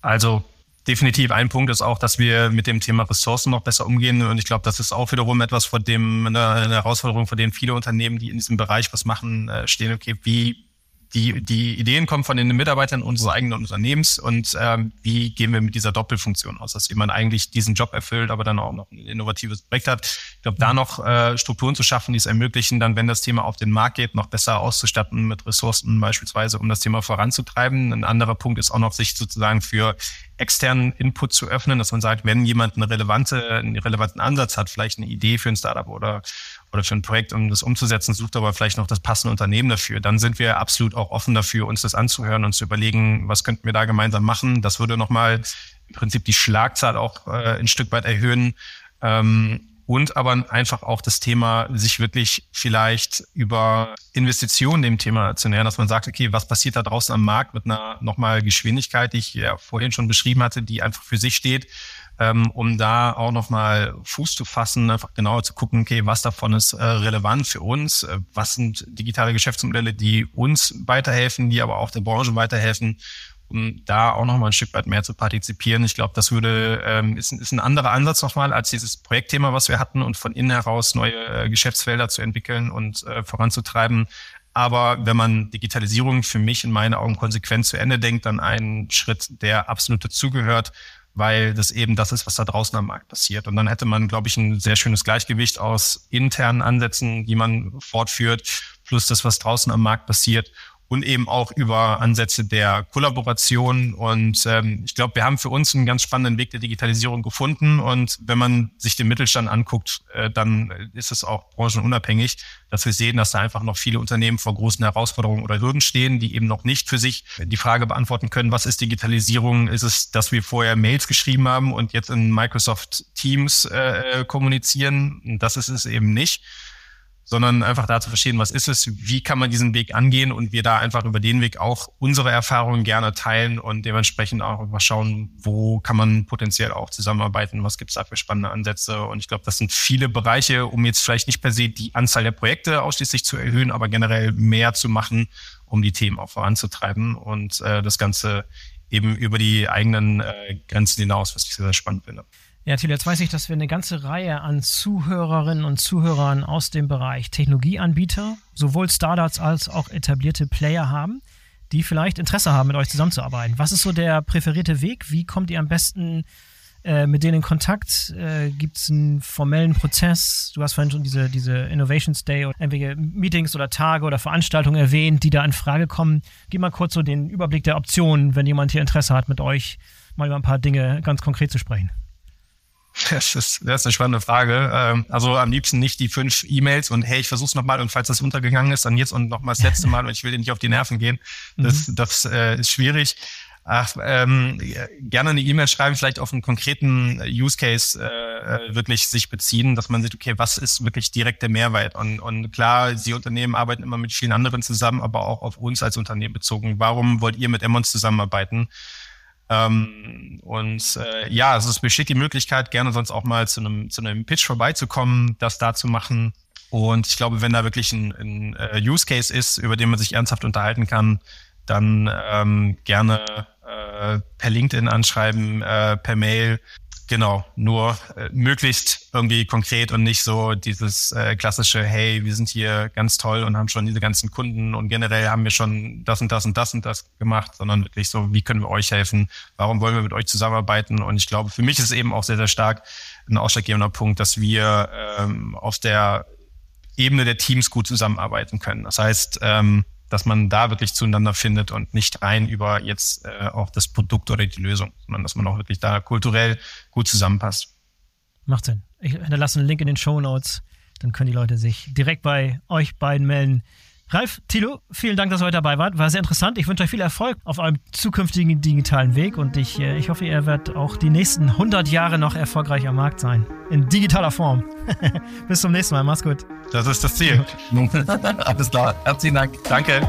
[0.01, 0.45] Also
[0.87, 4.22] definitiv ein Punkt ist auch, dass wir mit dem Thema Ressourcen noch besser umgehen.
[4.22, 7.74] Und ich glaube, das ist auch wiederum etwas, vor dem eine, Herausforderung, vor denen viele
[7.74, 9.93] Unternehmen, die in diesem Bereich was machen, äh, stehen.
[9.93, 10.68] Okay, wie
[11.14, 15.61] die, die Ideen kommen von den Mitarbeitern unseres eigenen Unternehmens und ähm, wie gehen wir
[15.61, 18.98] mit dieser Doppelfunktion aus, dass jemand eigentlich diesen Job erfüllt, aber dann auch noch ein
[18.98, 20.06] innovatives Projekt hat.
[20.36, 23.44] Ich glaube, da noch äh, Strukturen zu schaffen, die es ermöglichen, dann, wenn das Thema
[23.44, 27.92] auf den Markt geht, noch besser auszustatten mit Ressourcen beispielsweise, um das Thema voranzutreiben.
[27.92, 29.96] Ein anderer Punkt ist auch noch, sich sozusagen für
[30.38, 34.70] externen Input zu öffnen, dass man sagt, wenn jemand eine relevante, einen relevanten Ansatz hat,
[34.70, 36.22] vielleicht eine Idee für ein Startup oder
[36.73, 40.01] oder für ein Projekt, um das umzusetzen, sucht aber vielleicht noch das passende Unternehmen dafür.
[40.01, 43.64] Dann sind wir absolut auch offen dafür, uns das anzuhören und zu überlegen, was könnten
[43.64, 44.62] wir da gemeinsam machen.
[44.62, 45.43] Das würde nochmal
[45.89, 48.55] im Prinzip die Schlagzahl auch äh, ein Stück weit erhöhen.
[49.01, 55.49] Ähm, und aber einfach auch das Thema, sich wirklich vielleicht über Investitionen dem Thema zu
[55.49, 59.14] nähern, dass man sagt, okay, was passiert da draußen am Markt mit einer nochmal Geschwindigkeit,
[59.14, 61.69] die ich ja vorhin schon beschrieben hatte, die einfach für sich steht
[62.19, 66.53] ähm, um da auch nochmal Fuß zu fassen, einfach genauer zu gucken, okay, was davon
[66.53, 71.79] ist äh, relevant für uns, äh, was sind digitale Geschäftsmodelle, die uns weiterhelfen, die aber
[71.79, 72.99] auch der Branche weiterhelfen,
[73.49, 75.85] um da auch nochmal ein Stück weit mehr zu partizipieren.
[75.85, 79.69] Ich glaube, das würde ähm, ist, ist ein anderer Ansatz nochmal als dieses Projektthema, was
[79.69, 84.07] wir hatten und von innen heraus neue äh, Geschäftsfelder zu entwickeln und äh, voranzutreiben.
[84.55, 88.89] Aber wenn man Digitalisierung für mich in meinen Augen konsequent zu Ende denkt, dann ein
[88.91, 90.73] Schritt, der absolut dazugehört
[91.19, 93.47] weil das eben das ist, was da draußen am Markt passiert.
[93.49, 97.73] Und dann hätte man, glaube ich, ein sehr schönes Gleichgewicht aus internen Ansätzen, die man
[97.81, 100.51] fortführt, plus das, was draußen am Markt passiert
[100.89, 103.93] und eben auch über Ansätze der Kollaboration.
[103.93, 107.78] Und ähm, ich glaube, wir haben für uns einen ganz spannenden Weg der Digitalisierung gefunden.
[107.78, 112.39] Und wenn man sich den Mittelstand anguckt, äh, dann ist es auch branchenunabhängig,
[112.70, 116.20] dass wir sehen, dass da einfach noch viele Unternehmen vor großen Herausforderungen oder Hürden stehen,
[116.20, 119.68] die eben noch nicht für sich die Frage beantworten können, was ist Digitalisierung?
[119.68, 125.39] Ist es, dass wir vorher Mails geschrieben haben und jetzt in Microsoft Teams äh, kommunizieren?
[125.39, 126.43] Das ist es eben nicht
[127.29, 130.51] sondern einfach da zu verstehen, was ist es, wie kann man diesen Weg angehen und
[130.51, 134.81] wir da einfach über den Weg auch unsere Erfahrungen gerne teilen und dementsprechend auch mal
[134.81, 139.18] schauen, wo kann man potenziell auch zusammenarbeiten, was gibt es da für spannende Ansätze und
[139.18, 142.33] ich glaube, das sind viele Bereiche, um jetzt vielleicht nicht per se die Anzahl der
[142.33, 145.29] Projekte ausschließlich zu erhöhen, aber generell mehr zu machen,
[145.66, 148.47] um die Themen auch voranzutreiben und äh, das Ganze
[148.89, 152.24] eben über die eigenen äh, Grenzen hinaus, was ich sehr, sehr spannend finde.
[152.69, 156.69] Ja, Thilo, jetzt weiß ich, dass wir eine ganze Reihe an Zuhörerinnen und Zuhörern aus
[156.69, 161.23] dem Bereich Technologieanbieter, sowohl Startups als auch etablierte Player haben,
[161.73, 163.59] die vielleicht Interesse haben, mit euch zusammenzuarbeiten.
[163.59, 165.11] Was ist so der präferierte Weg?
[165.11, 166.25] Wie kommt ihr am besten
[166.85, 168.11] äh, mit denen in Kontakt?
[168.11, 170.53] Äh, Gibt es einen formellen Prozess?
[170.55, 174.79] Du hast vorhin schon diese, diese Innovations Day oder irgendwelche Meetings oder Tage oder Veranstaltungen
[174.79, 176.21] erwähnt, die da in Frage kommen.
[176.51, 179.79] Gib mal kurz so den Überblick der Optionen, wenn jemand hier Interesse hat, mit euch
[180.16, 181.91] mal über ein paar Dinge ganz konkret zu sprechen.
[183.11, 184.70] Das ist, das ist eine spannende Frage.
[184.72, 188.09] Ähm, also am liebsten nicht die fünf E-Mails und hey, ich versuch's nochmal und falls
[188.09, 190.51] das untergegangen ist, dann jetzt und nochmal das letzte Mal und ich will dir nicht
[190.51, 191.18] auf die Nerven gehen.
[191.57, 191.94] Das, mhm.
[191.94, 193.16] das äh, ist schwierig.
[193.70, 194.59] Ach, ähm,
[194.99, 199.90] gerne eine E-Mail schreiben, vielleicht auf einen konkreten Use Case äh, wirklich sich beziehen, dass
[199.90, 201.94] man sieht, okay, was ist wirklich direkt der Mehrwert?
[201.94, 205.82] Und, und klar, die Unternehmen arbeiten immer mit vielen anderen zusammen, aber auch auf uns
[205.82, 206.78] als Unternehmen bezogen.
[206.78, 208.70] Warum wollt ihr mit Emmons zusammenarbeiten?
[209.51, 213.90] Ähm, und äh, ja, also es besteht die Möglichkeit, gerne sonst auch mal zu einem,
[213.90, 216.32] zu einem Pitch vorbeizukommen, das da zu machen.
[216.70, 219.99] Und ich glaube, wenn da wirklich ein, ein uh, Use Case ist, über den man
[219.99, 221.20] sich ernsthaft unterhalten kann,
[221.64, 223.24] dann ähm, gerne
[223.66, 226.61] äh, per LinkedIn anschreiben, äh, per Mail.
[227.09, 232.50] Genau, nur äh, möglichst irgendwie konkret und nicht so dieses äh, klassische, hey, wir sind
[232.50, 236.20] hier ganz toll und haben schon diese ganzen Kunden und generell haben wir schon das
[236.20, 239.30] und das und das und das gemacht, sondern wirklich so, wie können wir euch helfen?
[239.56, 241.00] Warum wollen wir mit euch zusammenarbeiten?
[241.00, 242.82] Und ich glaube, für mich ist es eben auch sehr, sehr stark
[243.30, 246.26] ein ausschlaggebender Punkt, dass wir ähm, auf der
[246.98, 248.84] Ebene der Teams gut zusammenarbeiten können.
[248.84, 253.48] Das heißt, ähm, dass man da wirklich zueinander findet und nicht rein über jetzt äh,
[253.48, 256.59] auch das Produkt oder die Lösung, sondern dass man auch wirklich da kulturell
[256.90, 257.74] gut zusammenpasst.
[258.46, 258.82] Macht Sinn.
[259.00, 260.62] Ich hinterlasse einen Link in den Show Notes,
[261.00, 263.62] dann können die Leute sich direkt bei euch beiden melden.
[264.11, 265.98] Ralf, Thilo, vielen Dank, dass ihr heute dabei wart.
[265.98, 266.56] War sehr interessant.
[266.56, 270.24] Ich wünsche euch viel Erfolg auf eurem zukünftigen digitalen Weg und ich, äh, ich hoffe,
[270.24, 273.44] ihr werdet auch die nächsten 100 Jahre noch erfolgreich am Markt sein.
[273.68, 274.64] In digitaler Form.
[275.48, 276.04] Bis zum nächsten Mal.
[276.04, 276.46] Mach's gut.
[276.72, 277.44] Das ist das Ziel.
[278.46, 278.94] Alles klar.
[279.04, 279.52] Herzlichen Dank.
[279.68, 280.09] Danke.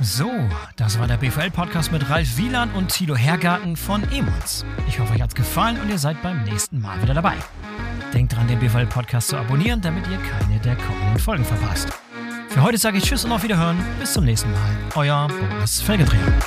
[0.00, 0.30] So,
[0.76, 4.66] das war der BVL-Podcast mit Ralf Wieland und Thilo Hergarten von Emons.
[4.88, 7.36] Ich hoffe, euch hat's gefallen und ihr seid beim nächsten Mal wieder dabei.
[8.12, 11.88] Denkt dran, den BVL-Podcast zu abonnieren, damit ihr keine der kommenden Folgen verpasst.
[12.54, 13.84] Für heute sage ich Tschüss und auf Wiederhören.
[13.98, 14.60] Bis zum nächsten Mal.
[14.94, 16.38] Euer Boris Felgendreher.